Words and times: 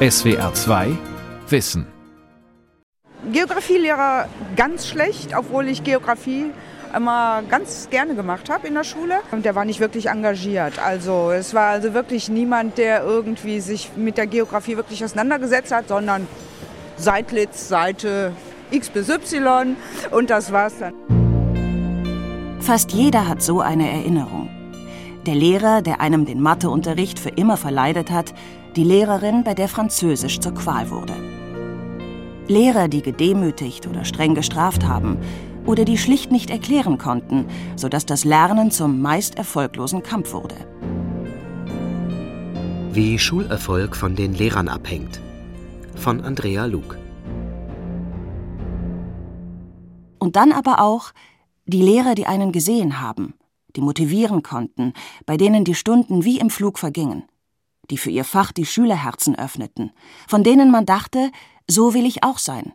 SWR 0.00 0.54
2 0.54 0.96
Wissen. 1.48 1.84
Geografielehrer 3.32 4.28
ganz 4.54 4.86
schlecht, 4.86 5.36
obwohl 5.36 5.66
ich 5.66 5.82
Geografie 5.82 6.52
immer 6.94 7.42
ganz 7.50 7.88
gerne 7.90 8.14
gemacht 8.14 8.48
habe 8.48 8.68
in 8.68 8.74
der 8.74 8.84
Schule. 8.84 9.16
Und 9.32 9.44
der 9.44 9.56
war 9.56 9.64
nicht 9.64 9.80
wirklich 9.80 10.06
engagiert. 10.06 10.78
Also 10.78 11.32
es 11.32 11.52
war 11.52 11.70
also 11.70 11.94
wirklich 11.94 12.28
niemand, 12.28 12.78
der 12.78 13.02
irgendwie 13.02 13.58
sich 13.58 13.90
mit 13.96 14.18
der 14.18 14.28
Geografie 14.28 14.76
wirklich 14.76 15.04
auseinandergesetzt 15.04 15.72
hat, 15.72 15.88
sondern 15.88 16.28
Seitlitz, 16.96 17.68
Seite 17.68 18.30
X 18.70 18.90
bis 18.90 19.08
Y 19.08 19.74
und 20.12 20.30
das 20.30 20.52
war's 20.52 20.74
dann. 20.78 20.94
Fast 22.60 22.92
jeder 22.92 23.26
hat 23.26 23.42
so 23.42 23.60
eine 23.60 23.90
Erinnerung. 23.90 24.57
Der 25.28 25.36
Lehrer, 25.36 25.82
der 25.82 26.00
einem 26.00 26.24
den 26.24 26.40
Matheunterricht 26.40 27.18
für 27.18 27.28
immer 27.28 27.58
verleidet 27.58 28.10
hat, 28.10 28.32
die 28.76 28.82
Lehrerin, 28.82 29.44
bei 29.44 29.52
der 29.52 29.68
Französisch 29.68 30.40
zur 30.40 30.54
Qual 30.54 30.88
wurde. 30.88 31.12
Lehrer, 32.46 32.88
die 32.88 33.02
gedemütigt 33.02 33.86
oder 33.86 34.06
streng 34.06 34.34
gestraft 34.34 34.86
haben 34.86 35.18
oder 35.66 35.84
die 35.84 35.98
schlicht 35.98 36.32
nicht 36.32 36.48
erklären 36.48 36.96
konnten, 36.96 37.44
sodass 37.76 38.06
das 38.06 38.24
Lernen 38.24 38.70
zum 38.70 39.02
meist 39.02 39.36
erfolglosen 39.36 40.02
Kampf 40.02 40.32
wurde. 40.32 40.56
Wie 42.94 43.18
Schulerfolg 43.18 43.96
von 43.96 44.16
den 44.16 44.32
Lehrern 44.32 44.70
abhängt. 44.70 45.20
Von 45.94 46.22
Andrea 46.22 46.64
Luke. 46.64 46.96
Und 50.18 50.36
dann 50.36 50.52
aber 50.52 50.80
auch 50.80 51.12
die 51.66 51.82
Lehrer, 51.82 52.14
die 52.14 52.24
einen 52.24 52.50
gesehen 52.50 53.02
haben, 53.02 53.34
die 53.76 53.80
motivieren 53.80 54.42
konnten, 54.42 54.92
bei 55.26 55.36
denen 55.36 55.64
die 55.64 55.74
Stunden 55.74 56.24
wie 56.24 56.38
im 56.38 56.50
Flug 56.50 56.78
vergingen, 56.78 57.24
die 57.90 57.98
für 57.98 58.10
ihr 58.10 58.24
Fach 58.24 58.52
die 58.52 58.66
Schülerherzen 58.66 59.38
öffneten, 59.38 59.92
von 60.26 60.42
denen 60.42 60.70
man 60.70 60.86
dachte, 60.86 61.30
so 61.68 61.94
will 61.94 62.06
ich 62.06 62.24
auch 62.24 62.38
sein, 62.38 62.72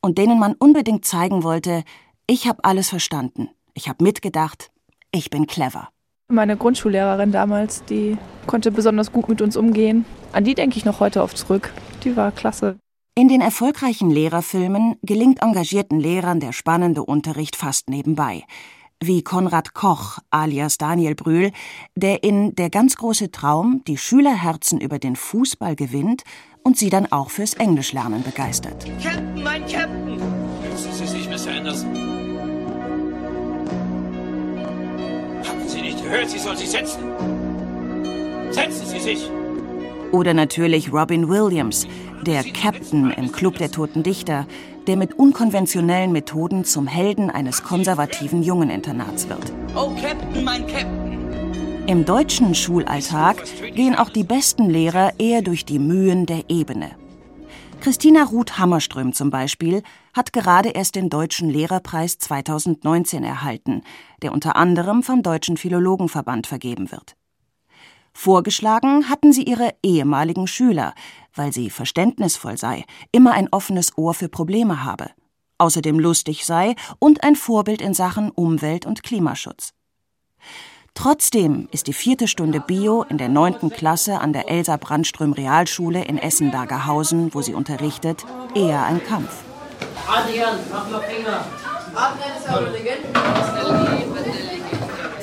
und 0.00 0.18
denen 0.18 0.38
man 0.38 0.54
unbedingt 0.54 1.04
zeigen 1.04 1.42
wollte, 1.42 1.84
ich 2.26 2.46
habe 2.46 2.64
alles 2.64 2.88
verstanden, 2.88 3.50
ich 3.74 3.88
habe 3.88 4.04
mitgedacht, 4.04 4.70
ich 5.12 5.30
bin 5.30 5.46
clever. 5.46 5.88
Meine 6.28 6.56
Grundschullehrerin 6.56 7.30
damals, 7.30 7.84
die 7.84 8.18
konnte 8.46 8.72
besonders 8.72 9.12
gut 9.12 9.28
mit 9.28 9.40
uns 9.40 9.56
umgehen. 9.56 10.04
An 10.32 10.42
die 10.42 10.54
denke 10.54 10.76
ich 10.76 10.84
noch 10.84 10.98
heute 10.98 11.22
oft 11.22 11.38
zurück. 11.38 11.72
Die 12.02 12.16
war 12.16 12.32
klasse. 12.32 12.78
In 13.14 13.28
den 13.28 13.40
erfolgreichen 13.40 14.10
Lehrerfilmen 14.10 14.96
gelingt 15.02 15.40
engagierten 15.40 16.00
Lehrern 16.00 16.40
der 16.40 16.52
spannende 16.52 17.04
Unterricht 17.04 17.54
fast 17.54 17.88
nebenbei 17.88 18.42
wie 19.02 19.22
Konrad 19.22 19.74
Koch 19.74 20.18
alias 20.30 20.78
Daniel 20.78 21.14
Brühl, 21.14 21.52
der 21.94 22.22
in 22.22 22.54
Der 22.54 22.70
ganz 22.70 22.96
große 22.96 23.30
Traum 23.30 23.82
die 23.86 23.98
Schülerherzen 23.98 24.80
über 24.80 24.98
den 24.98 25.16
Fußball 25.16 25.76
gewinnt 25.76 26.22
und 26.62 26.76
sie 26.76 26.90
dann 26.90 27.10
auch 27.12 27.30
fürs 27.30 27.54
Englischlernen 27.54 28.22
begeistert. 28.22 28.86
Captain, 29.02 29.42
mein 29.42 29.66
Captain! 29.66 30.18
Setzen 30.76 30.92
Sie 30.92 31.06
sich, 31.06 31.28
Mr. 31.28 31.56
Anderson. 31.56 31.96
Haben 35.44 35.68
Sie 35.68 35.82
nicht 35.82 36.02
gehört? 36.02 36.28
Sie 36.28 36.38
soll 36.38 36.56
sich 36.56 36.70
setzen. 36.70 37.02
Setzen 38.50 38.86
Sie 38.86 39.00
sich! 39.00 39.30
Oder 40.12 40.34
natürlich 40.34 40.92
Robin 40.92 41.28
Williams, 41.28 41.86
der 42.22 42.44
Captain 42.44 43.10
im 43.10 43.32
Club 43.32 43.58
der 43.58 43.70
Toten 43.70 44.02
Dichter, 44.02 44.46
der 44.86 44.96
mit 44.96 45.18
unkonventionellen 45.18 46.12
Methoden 46.12 46.64
zum 46.64 46.86
Helden 46.86 47.30
eines 47.30 47.62
konservativen 47.64 48.42
Jungeninternats 48.42 49.28
wird. 49.28 49.52
Oh, 49.74 49.90
Captain, 50.00 50.44
mein 50.44 50.66
Captain! 50.66 51.86
Im 51.86 52.04
deutschen 52.04 52.54
Schulalltag 52.54 53.44
gehen 53.74 53.94
auch 53.94 54.10
die 54.10 54.24
besten 54.24 54.68
Lehrer 54.68 55.12
eher 55.18 55.42
durch 55.42 55.64
die 55.64 55.78
Mühen 55.78 56.26
der 56.26 56.44
Ebene. 56.48 56.90
Christina 57.80 58.24
Ruth 58.24 58.58
Hammerström 58.58 59.12
zum 59.12 59.30
Beispiel 59.30 59.82
hat 60.12 60.32
gerade 60.32 60.70
erst 60.70 60.96
den 60.96 61.10
Deutschen 61.10 61.48
Lehrerpreis 61.48 62.18
2019 62.18 63.22
erhalten, 63.22 63.82
der 64.22 64.32
unter 64.32 64.56
anderem 64.56 65.04
vom 65.04 65.22
Deutschen 65.22 65.56
Philologenverband 65.56 66.48
vergeben 66.48 66.90
wird. 66.90 67.16
Vorgeschlagen 68.16 69.10
hatten 69.10 69.34
sie 69.34 69.42
ihre 69.42 69.74
ehemaligen 69.82 70.46
Schüler, 70.46 70.94
weil 71.34 71.52
sie 71.52 71.68
verständnisvoll 71.68 72.56
sei, 72.56 72.86
immer 73.12 73.32
ein 73.32 73.52
offenes 73.52 73.98
Ohr 73.98 74.14
für 74.14 74.30
Probleme 74.30 74.84
habe, 74.84 75.10
außerdem 75.58 76.00
lustig 76.00 76.46
sei 76.46 76.76
und 76.98 77.22
ein 77.22 77.36
Vorbild 77.36 77.82
in 77.82 77.92
Sachen 77.92 78.30
Umwelt- 78.30 78.86
und 78.86 79.02
Klimaschutz. 79.02 79.74
Trotzdem 80.94 81.68
ist 81.72 81.88
die 81.88 81.92
vierte 81.92 82.26
Stunde 82.26 82.60
Bio 82.60 83.02
in 83.02 83.18
der 83.18 83.28
neunten 83.28 83.68
Klasse 83.68 84.18
an 84.18 84.32
der 84.32 84.48
Elsa 84.48 84.78
Brandström 84.78 85.34
Realschule 85.34 86.02
in 86.02 86.16
Essen-Dagerhausen, 86.16 87.34
wo 87.34 87.42
sie 87.42 87.52
unterrichtet, 87.52 88.24
eher 88.54 88.82
ein 88.86 89.04
Kampf. 89.04 89.42
Adrian, 90.08 90.58
mach 90.72 90.90
mal 90.90 91.02
Finger. 91.02 91.44
Adrian 91.94 92.36
ist 92.38 92.48
auch 92.48 92.62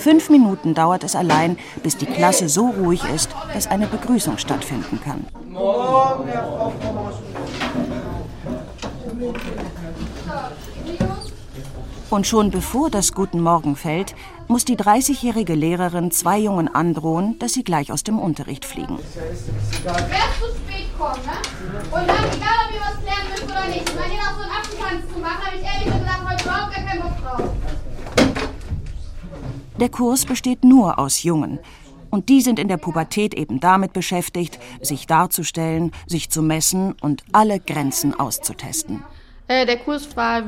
Fünf 0.04 0.30
Minuten 0.30 0.74
dauert 0.74 1.06
es 1.06 1.16
allein, 1.16 1.58
bis 1.82 1.96
die 1.96 2.06
Klasse 2.06 2.50
so 2.50 2.72
ruhig 2.72 3.06
ist, 3.06 3.30
dass 3.54 3.68
eine 3.68 3.88
Begrüßung 3.88 4.38
stattfinden 4.38 5.00
kann. 5.02 5.26
Und 12.10 12.28
schon 12.28 12.52
bevor 12.52 12.90
das 12.90 13.14
Guten 13.14 13.40
Morgen 13.40 13.78
fällt, 13.78 14.14
muss 14.50 14.66
die 14.66 14.76
30-jährige 14.76 15.56
Lehrerin 15.56 16.12
zwei 16.12 16.38
Jungen 16.38 16.68
androhen, 16.68 17.40
dass 17.40 17.54
sie 17.54 17.64
gleich 17.64 17.90
aus 17.90 18.04
dem 18.04 18.20
Unterricht 18.20 18.66
fliegen. 18.66 19.00
Wer 19.00 19.94
zu 19.94 20.54
spät 20.54 20.90
kommt, 21.00 21.26
ne? 21.26 21.32
Und 21.92 22.10
dann, 22.10 22.26
egal 22.26 22.60
ob 22.68 22.74
ihr 22.74 22.82
was 22.82 23.02
lernen 23.06 23.30
müsst 23.32 23.46
oder 23.46 23.68
nicht, 23.68 23.88
wenn 23.96 24.12
ihr 24.12 24.18
noch 24.18 24.36
so 24.36 24.42
einen 24.42 24.52
Apfeltanz 24.52 25.14
zu 25.14 25.20
machen, 25.20 25.46
habe 25.46 25.56
ich 25.56 25.64
ehrlich 25.64 25.98
gesagt 25.98 26.30
heute 26.30 26.44
überhaupt 26.44 26.76
gar 26.76 26.84
keinen 26.84 27.02
Bock 27.02 27.18
drauf. 27.24 27.50
Der 29.80 29.90
Kurs 29.90 30.26
besteht 30.26 30.64
nur 30.64 31.00
aus 31.00 31.24
Jungen. 31.24 31.60
Und 32.10 32.30
die 32.30 32.42
sind 32.42 32.60
in 32.60 32.68
der 32.68 32.78
Pubertät 32.78 33.34
eben 33.34 33.60
damit 33.60 33.92
beschäftigt, 33.92 34.60
sich 34.82 35.08
darzustellen, 35.08 35.92
sich 36.06 36.30
zu 36.30 36.44
messen 36.44 36.94
und 37.02 37.24
alle 37.32 37.60
Grenzen 37.60 38.14
auszutesten. 38.14 39.04
Äh, 39.48 39.66
der 39.66 39.78
Kurs 39.78 40.16
war 40.16 40.44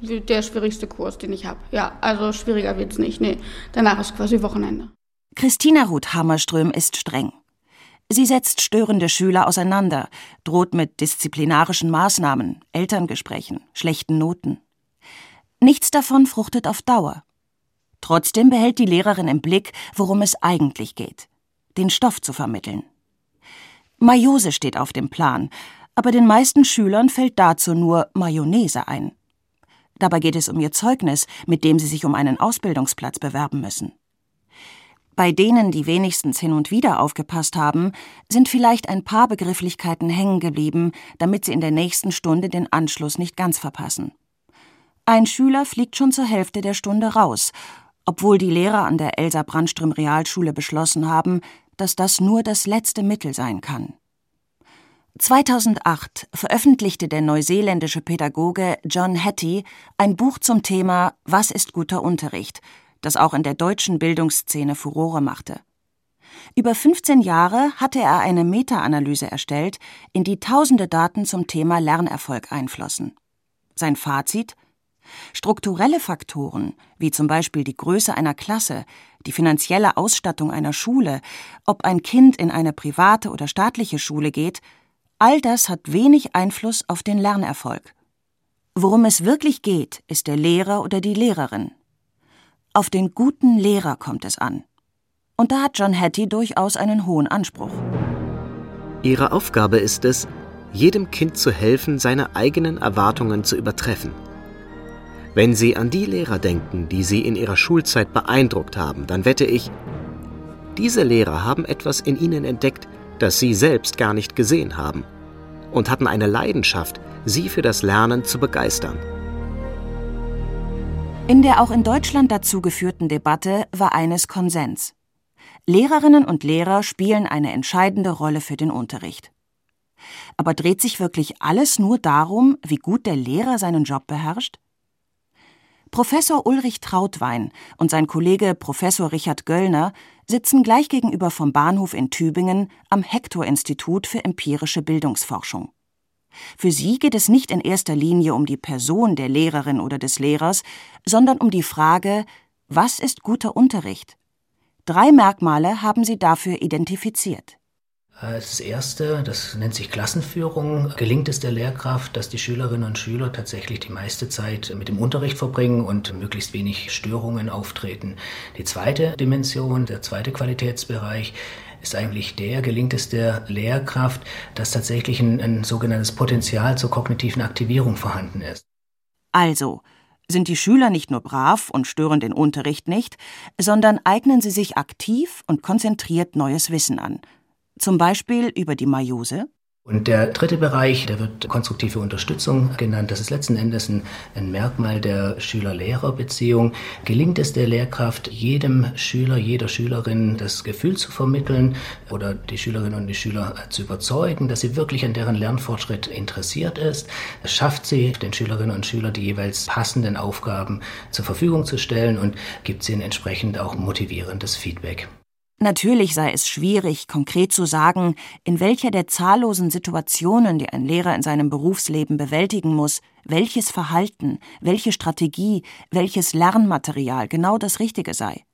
der 0.00 0.42
schwierigste 0.42 0.86
Kurs, 0.86 1.18
den 1.18 1.32
ich 1.32 1.44
habe. 1.44 1.58
Ja, 1.72 1.92
also 2.00 2.32
schwieriger 2.32 2.78
wird 2.78 2.92
es 2.92 2.98
nicht. 2.98 3.20
Nee, 3.20 3.36
danach 3.72 3.98
ist 4.00 4.16
quasi 4.16 4.42
Wochenende. 4.42 4.90
Christina 5.34 5.84
Ruth 5.84 6.14
Hammerström 6.14 6.70
ist 6.70 6.96
streng. 6.96 7.32
Sie 8.10 8.24
setzt 8.24 8.62
störende 8.62 9.10
Schüler 9.10 9.46
auseinander, 9.46 10.08
droht 10.42 10.72
mit 10.72 11.00
disziplinarischen 11.00 11.90
Maßnahmen, 11.90 12.64
Elterngesprächen, 12.72 13.60
schlechten 13.74 14.16
Noten. 14.16 14.60
Nichts 15.60 15.90
davon 15.90 16.24
fruchtet 16.24 16.66
auf 16.66 16.80
Dauer. 16.80 17.24
Trotzdem 18.00 18.50
behält 18.50 18.78
die 18.78 18.86
Lehrerin 18.86 19.28
im 19.28 19.40
Blick, 19.40 19.72
worum 19.94 20.22
es 20.22 20.40
eigentlich 20.42 20.94
geht: 20.94 21.28
den 21.76 21.90
Stoff 21.90 22.20
zu 22.20 22.32
vermitteln. 22.32 22.84
Mayose 23.98 24.52
steht 24.52 24.76
auf 24.76 24.92
dem 24.92 25.08
Plan, 25.08 25.50
aber 25.94 26.12
den 26.12 26.26
meisten 26.26 26.64
Schülern 26.64 27.08
fällt 27.08 27.38
dazu 27.38 27.74
nur 27.74 28.08
Mayonnaise 28.14 28.86
ein. 28.86 29.12
Dabei 29.98 30.20
geht 30.20 30.36
es 30.36 30.48
um 30.48 30.60
ihr 30.60 30.70
Zeugnis, 30.70 31.26
mit 31.46 31.64
dem 31.64 31.80
sie 31.80 31.88
sich 31.88 32.04
um 32.04 32.14
einen 32.14 32.38
Ausbildungsplatz 32.38 33.18
bewerben 33.18 33.60
müssen. 33.60 33.92
Bei 35.16 35.32
denen, 35.32 35.72
die 35.72 35.86
wenigstens 35.86 36.38
hin 36.38 36.52
und 36.52 36.70
wieder 36.70 37.00
aufgepasst 37.00 37.56
haben, 37.56 37.90
sind 38.28 38.48
vielleicht 38.48 38.88
ein 38.88 39.02
paar 39.02 39.26
Begrifflichkeiten 39.26 40.08
hängen 40.08 40.38
geblieben, 40.38 40.92
damit 41.18 41.44
sie 41.44 41.52
in 41.52 41.60
der 41.60 41.72
nächsten 41.72 42.12
Stunde 42.12 42.48
den 42.48 42.72
Anschluss 42.72 43.18
nicht 43.18 43.36
ganz 43.36 43.58
verpassen. 43.58 44.12
Ein 45.06 45.26
Schüler 45.26 45.64
fliegt 45.64 45.96
schon 45.96 46.12
zur 46.12 46.26
Hälfte 46.26 46.60
der 46.60 46.74
Stunde 46.74 47.14
raus 47.14 47.50
obwohl 48.08 48.38
die 48.38 48.50
Lehrer 48.50 48.86
an 48.86 48.96
der 48.96 49.18
Elsa 49.18 49.42
Brandström 49.42 49.92
Realschule 49.92 50.54
beschlossen 50.54 51.06
haben, 51.06 51.42
dass 51.76 51.94
das 51.94 52.22
nur 52.22 52.42
das 52.42 52.66
letzte 52.66 53.02
Mittel 53.02 53.34
sein 53.34 53.60
kann. 53.60 53.92
2008 55.18 56.26
veröffentlichte 56.32 57.06
der 57.06 57.20
neuseeländische 57.20 58.00
Pädagoge 58.00 58.78
John 58.84 59.22
Hattie 59.22 59.62
ein 59.98 60.16
Buch 60.16 60.38
zum 60.38 60.62
Thema 60.62 61.16
Was 61.24 61.50
ist 61.50 61.74
guter 61.74 62.02
Unterricht, 62.02 62.62
das 63.02 63.18
auch 63.18 63.34
in 63.34 63.42
der 63.42 63.54
deutschen 63.54 63.98
Bildungsszene 63.98 64.74
Furore 64.74 65.20
machte. 65.20 65.60
Über 66.56 66.74
15 66.74 67.20
Jahre 67.20 67.72
hatte 67.76 68.00
er 68.00 68.20
eine 68.20 68.44
Meta-Analyse 68.44 69.30
erstellt, 69.30 69.76
in 70.14 70.24
die 70.24 70.40
tausende 70.40 70.88
Daten 70.88 71.26
zum 71.26 71.46
Thema 71.46 71.78
Lernerfolg 71.78 72.52
einflossen. 72.52 73.14
Sein 73.74 73.96
Fazit– 73.96 74.56
Strukturelle 75.32 76.00
Faktoren, 76.00 76.74
wie 76.98 77.10
zum 77.10 77.26
Beispiel 77.26 77.64
die 77.64 77.76
Größe 77.76 78.16
einer 78.16 78.34
Klasse, 78.34 78.84
die 79.26 79.32
finanzielle 79.32 79.96
Ausstattung 79.96 80.50
einer 80.50 80.72
Schule, 80.72 81.20
ob 81.66 81.84
ein 81.84 82.02
Kind 82.02 82.36
in 82.36 82.50
eine 82.50 82.72
private 82.72 83.30
oder 83.30 83.48
staatliche 83.48 83.98
Schule 83.98 84.30
geht, 84.30 84.60
all 85.18 85.40
das 85.40 85.68
hat 85.68 85.92
wenig 85.92 86.34
Einfluss 86.34 86.84
auf 86.88 87.02
den 87.02 87.18
Lernerfolg. 87.18 87.94
Worum 88.74 89.04
es 89.04 89.24
wirklich 89.24 89.62
geht, 89.62 90.04
ist 90.06 90.28
der 90.28 90.36
Lehrer 90.36 90.82
oder 90.82 91.00
die 91.00 91.14
Lehrerin. 91.14 91.72
Auf 92.72 92.90
den 92.90 93.12
guten 93.12 93.58
Lehrer 93.58 93.96
kommt 93.96 94.24
es 94.24 94.38
an. 94.38 94.62
Und 95.36 95.52
da 95.52 95.62
hat 95.62 95.78
John 95.78 95.98
Hattie 95.98 96.28
durchaus 96.28 96.76
einen 96.76 97.06
hohen 97.06 97.26
Anspruch. 97.26 97.72
Ihre 99.02 99.32
Aufgabe 99.32 99.78
ist 99.78 100.04
es, 100.04 100.28
jedem 100.72 101.10
Kind 101.10 101.36
zu 101.36 101.50
helfen, 101.50 101.98
seine 101.98 102.36
eigenen 102.36 102.78
Erwartungen 102.78 103.44
zu 103.44 103.56
übertreffen. 103.56 104.12
Wenn 105.38 105.54
Sie 105.54 105.76
an 105.76 105.88
die 105.88 106.04
Lehrer 106.04 106.40
denken, 106.40 106.88
die 106.88 107.04
Sie 107.04 107.20
in 107.20 107.36
Ihrer 107.36 107.56
Schulzeit 107.56 108.12
beeindruckt 108.12 108.76
haben, 108.76 109.06
dann 109.06 109.24
wette 109.24 109.44
ich, 109.44 109.70
diese 110.76 111.04
Lehrer 111.04 111.44
haben 111.44 111.64
etwas 111.64 112.00
in 112.00 112.18
Ihnen 112.18 112.44
entdeckt, 112.44 112.88
das 113.20 113.38
Sie 113.38 113.54
selbst 113.54 113.96
gar 113.98 114.14
nicht 114.14 114.34
gesehen 114.34 114.76
haben 114.76 115.04
und 115.70 115.90
hatten 115.90 116.08
eine 116.08 116.26
Leidenschaft, 116.26 117.00
Sie 117.24 117.48
für 117.48 117.62
das 117.62 117.82
Lernen 117.82 118.24
zu 118.24 118.40
begeistern. 118.40 118.98
In 121.28 121.42
der 121.42 121.62
auch 121.62 121.70
in 121.70 121.84
Deutschland 121.84 122.32
dazu 122.32 122.60
geführten 122.60 123.08
Debatte 123.08 123.68
war 123.70 123.94
eines 123.94 124.26
Konsens. 124.26 124.94
Lehrerinnen 125.68 126.24
und 126.24 126.42
Lehrer 126.42 126.82
spielen 126.82 127.28
eine 127.28 127.52
entscheidende 127.52 128.10
Rolle 128.10 128.40
für 128.40 128.56
den 128.56 128.72
Unterricht. 128.72 129.30
Aber 130.36 130.52
dreht 130.52 130.80
sich 130.80 130.98
wirklich 130.98 131.40
alles 131.40 131.78
nur 131.78 131.96
darum, 131.96 132.56
wie 132.66 132.74
gut 132.74 133.06
der 133.06 133.14
Lehrer 133.14 133.60
seinen 133.60 133.84
Job 133.84 134.08
beherrscht? 134.08 134.58
Professor 135.90 136.46
Ulrich 136.46 136.80
Trautwein 136.80 137.50
und 137.76 137.90
sein 137.90 138.06
Kollege 138.06 138.54
Professor 138.54 139.12
Richard 139.12 139.46
Göllner 139.46 139.92
sitzen 140.26 140.62
gleich 140.62 140.88
gegenüber 140.88 141.30
vom 141.30 141.52
Bahnhof 141.52 141.94
in 141.94 142.10
Tübingen 142.10 142.70
am 142.90 143.02
Hector-Institut 143.02 144.06
für 144.06 144.24
empirische 144.24 144.82
Bildungsforschung. 144.82 145.70
Für 146.56 146.70
sie 146.70 146.98
geht 146.98 147.14
es 147.14 147.28
nicht 147.28 147.50
in 147.50 147.60
erster 147.60 147.96
Linie 147.96 148.34
um 148.34 148.46
die 148.46 148.56
Person 148.56 149.16
der 149.16 149.28
Lehrerin 149.28 149.80
oder 149.80 149.98
des 149.98 150.18
Lehrers, 150.18 150.62
sondern 151.06 151.38
um 151.38 151.50
die 151.50 151.62
Frage, 151.62 152.24
was 152.68 152.98
ist 152.98 153.22
guter 153.22 153.56
Unterricht? 153.56 154.16
Drei 154.84 155.10
Merkmale 155.10 155.82
haben 155.82 156.04
sie 156.04 156.18
dafür 156.18 156.62
identifiziert. 156.62 157.58
Äh, 158.20 158.34
das 158.34 158.60
erste, 158.60 159.22
das 159.22 159.54
nennt 159.54 159.74
sich 159.74 159.90
Klassenführung. 159.90 160.92
Gelingt 160.96 161.28
es 161.28 161.40
der 161.40 161.52
Lehrkraft, 161.52 162.16
dass 162.16 162.28
die 162.28 162.38
Schülerinnen 162.38 162.86
und 162.86 162.98
Schüler 162.98 163.32
tatsächlich 163.32 163.80
die 163.80 163.92
meiste 163.92 164.28
Zeit 164.28 164.74
mit 164.76 164.88
dem 164.88 164.98
Unterricht 164.98 165.38
verbringen 165.38 165.84
und 165.84 166.18
möglichst 166.18 166.52
wenig 166.52 166.92
Störungen 166.92 167.48
auftreten? 167.48 168.16
Die 168.56 168.64
zweite 168.64 169.16
Dimension, 169.16 169.86
der 169.86 170.02
zweite 170.02 170.32
Qualitätsbereich, 170.32 171.34
ist 171.80 171.94
eigentlich 171.94 172.34
der, 172.34 172.60
gelingt 172.60 172.92
es 172.92 173.08
der 173.08 173.44
Lehrkraft, 173.46 174.22
dass 174.56 174.72
tatsächlich 174.72 175.20
ein, 175.20 175.40
ein 175.40 175.62
sogenanntes 175.62 176.10
Potenzial 176.10 176.76
zur 176.76 176.90
kognitiven 176.90 177.40
Aktivierung 177.40 177.96
vorhanden 177.96 178.40
ist. 178.40 178.66
Also, 179.30 179.82
sind 180.30 180.48
die 180.48 180.56
Schüler 180.56 180.90
nicht 180.90 181.10
nur 181.10 181.20
brav 181.20 181.70
und 181.70 181.86
stören 181.86 182.20
den 182.20 182.32
Unterricht 182.32 182.88
nicht, 182.88 183.16
sondern 183.58 184.00
eignen 184.04 184.40
sie 184.40 184.50
sich 184.50 184.76
aktiv 184.76 185.42
und 185.46 185.62
konzentriert 185.62 186.36
neues 186.36 186.70
Wissen 186.70 186.98
an, 186.98 187.20
zum 187.78 187.98
Beispiel 187.98 188.48
über 188.48 188.76
die 188.76 188.86
Meiose? 188.86 189.46
Und 189.88 190.06
der 190.06 190.26
dritte 190.26 190.58
Bereich, 190.58 191.06
der 191.06 191.18
wird 191.18 191.48
konstruktive 191.48 191.98
Unterstützung 191.98 192.76
genannt. 192.76 193.10
Das 193.10 193.20
ist 193.20 193.30
letzten 193.30 193.56
Endes 193.56 193.88
ein, 193.88 194.02
ein 194.34 194.50
Merkmal 194.50 195.00
der 195.00 195.40
Schüler-Lehrer-Beziehung. 195.40 196.74
Gelingt 197.06 197.38
es 197.38 197.54
der 197.54 197.66
Lehrkraft, 197.66 198.28
jedem 198.28 198.94
Schüler, 198.96 199.38
jeder 199.38 199.66
Schülerin 199.66 200.36
das 200.36 200.62
Gefühl 200.62 200.98
zu 200.98 201.10
vermitteln 201.10 201.74
oder 202.10 202.34
die 202.34 202.58
Schülerinnen 202.58 203.00
und 203.00 203.06
die 203.06 203.14
Schüler 203.14 203.54
zu 203.70 203.80
überzeugen, 203.80 204.48
dass 204.48 204.60
sie 204.60 204.76
wirklich 204.76 205.06
an 205.06 205.14
deren 205.14 205.36
Lernfortschritt 205.36 206.06
interessiert 206.06 206.76
ist? 206.76 207.08
Schafft 207.46 207.86
sie 207.86 208.12
den 208.12 208.34
Schülerinnen 208.34 208.76
und 208.76 208.84
Schülern 208.84 209.14
die 209.14 209.24
jeweils 209.24 209.64
passenden 209.64 210.18
Aufgaben 210.18 210.82
zur 211.12 211.24
Verfügung 211.24 211.64
zu 211.64 211.78
stellen 211.78 212.18
und 212.18 212.36
gibt 212.62 212.82
sie 212.82 212.92
ihnen 212.92 213.00
entsprechend 213.00 213.58
auch 213.58 213.74
motivierendes 213.74 214.54
Feedback? 214.54 215.08
Natürlich 215.60 216.14
sei 216.14 216.30
es 216.32 216.46
schwierig, 216.46 217.08
konkret 217.08 217.52
zu 217.52 217.64
sagen, 217.64 218.14
in 218.44 218.60
welcher 218.60 218.92
der 218.92 219.08
zahllosen 219.08 219.70
Situationen, 219.70 220.60
die 220.60 220.68
ein 220.68 220.84
Lehrer 220.84 221.16
in 221.16 221.22
seinem 221.22 221.50
Berufsleben 221.50 222.16
bewältigen 222.16 222.76
muss, 222.76 223.00
welches 223.24 223.70
Verhalten, 223.70 224.38
welche 224.60 224.92
Strategie, 224.92 225.64
welches 225.90 226.32
Lernmaterial 226.32 227.26
genau 227.26 227.58
das 227.58 227.80
Richtige 227.80 228.14
sei. 228.14 228.44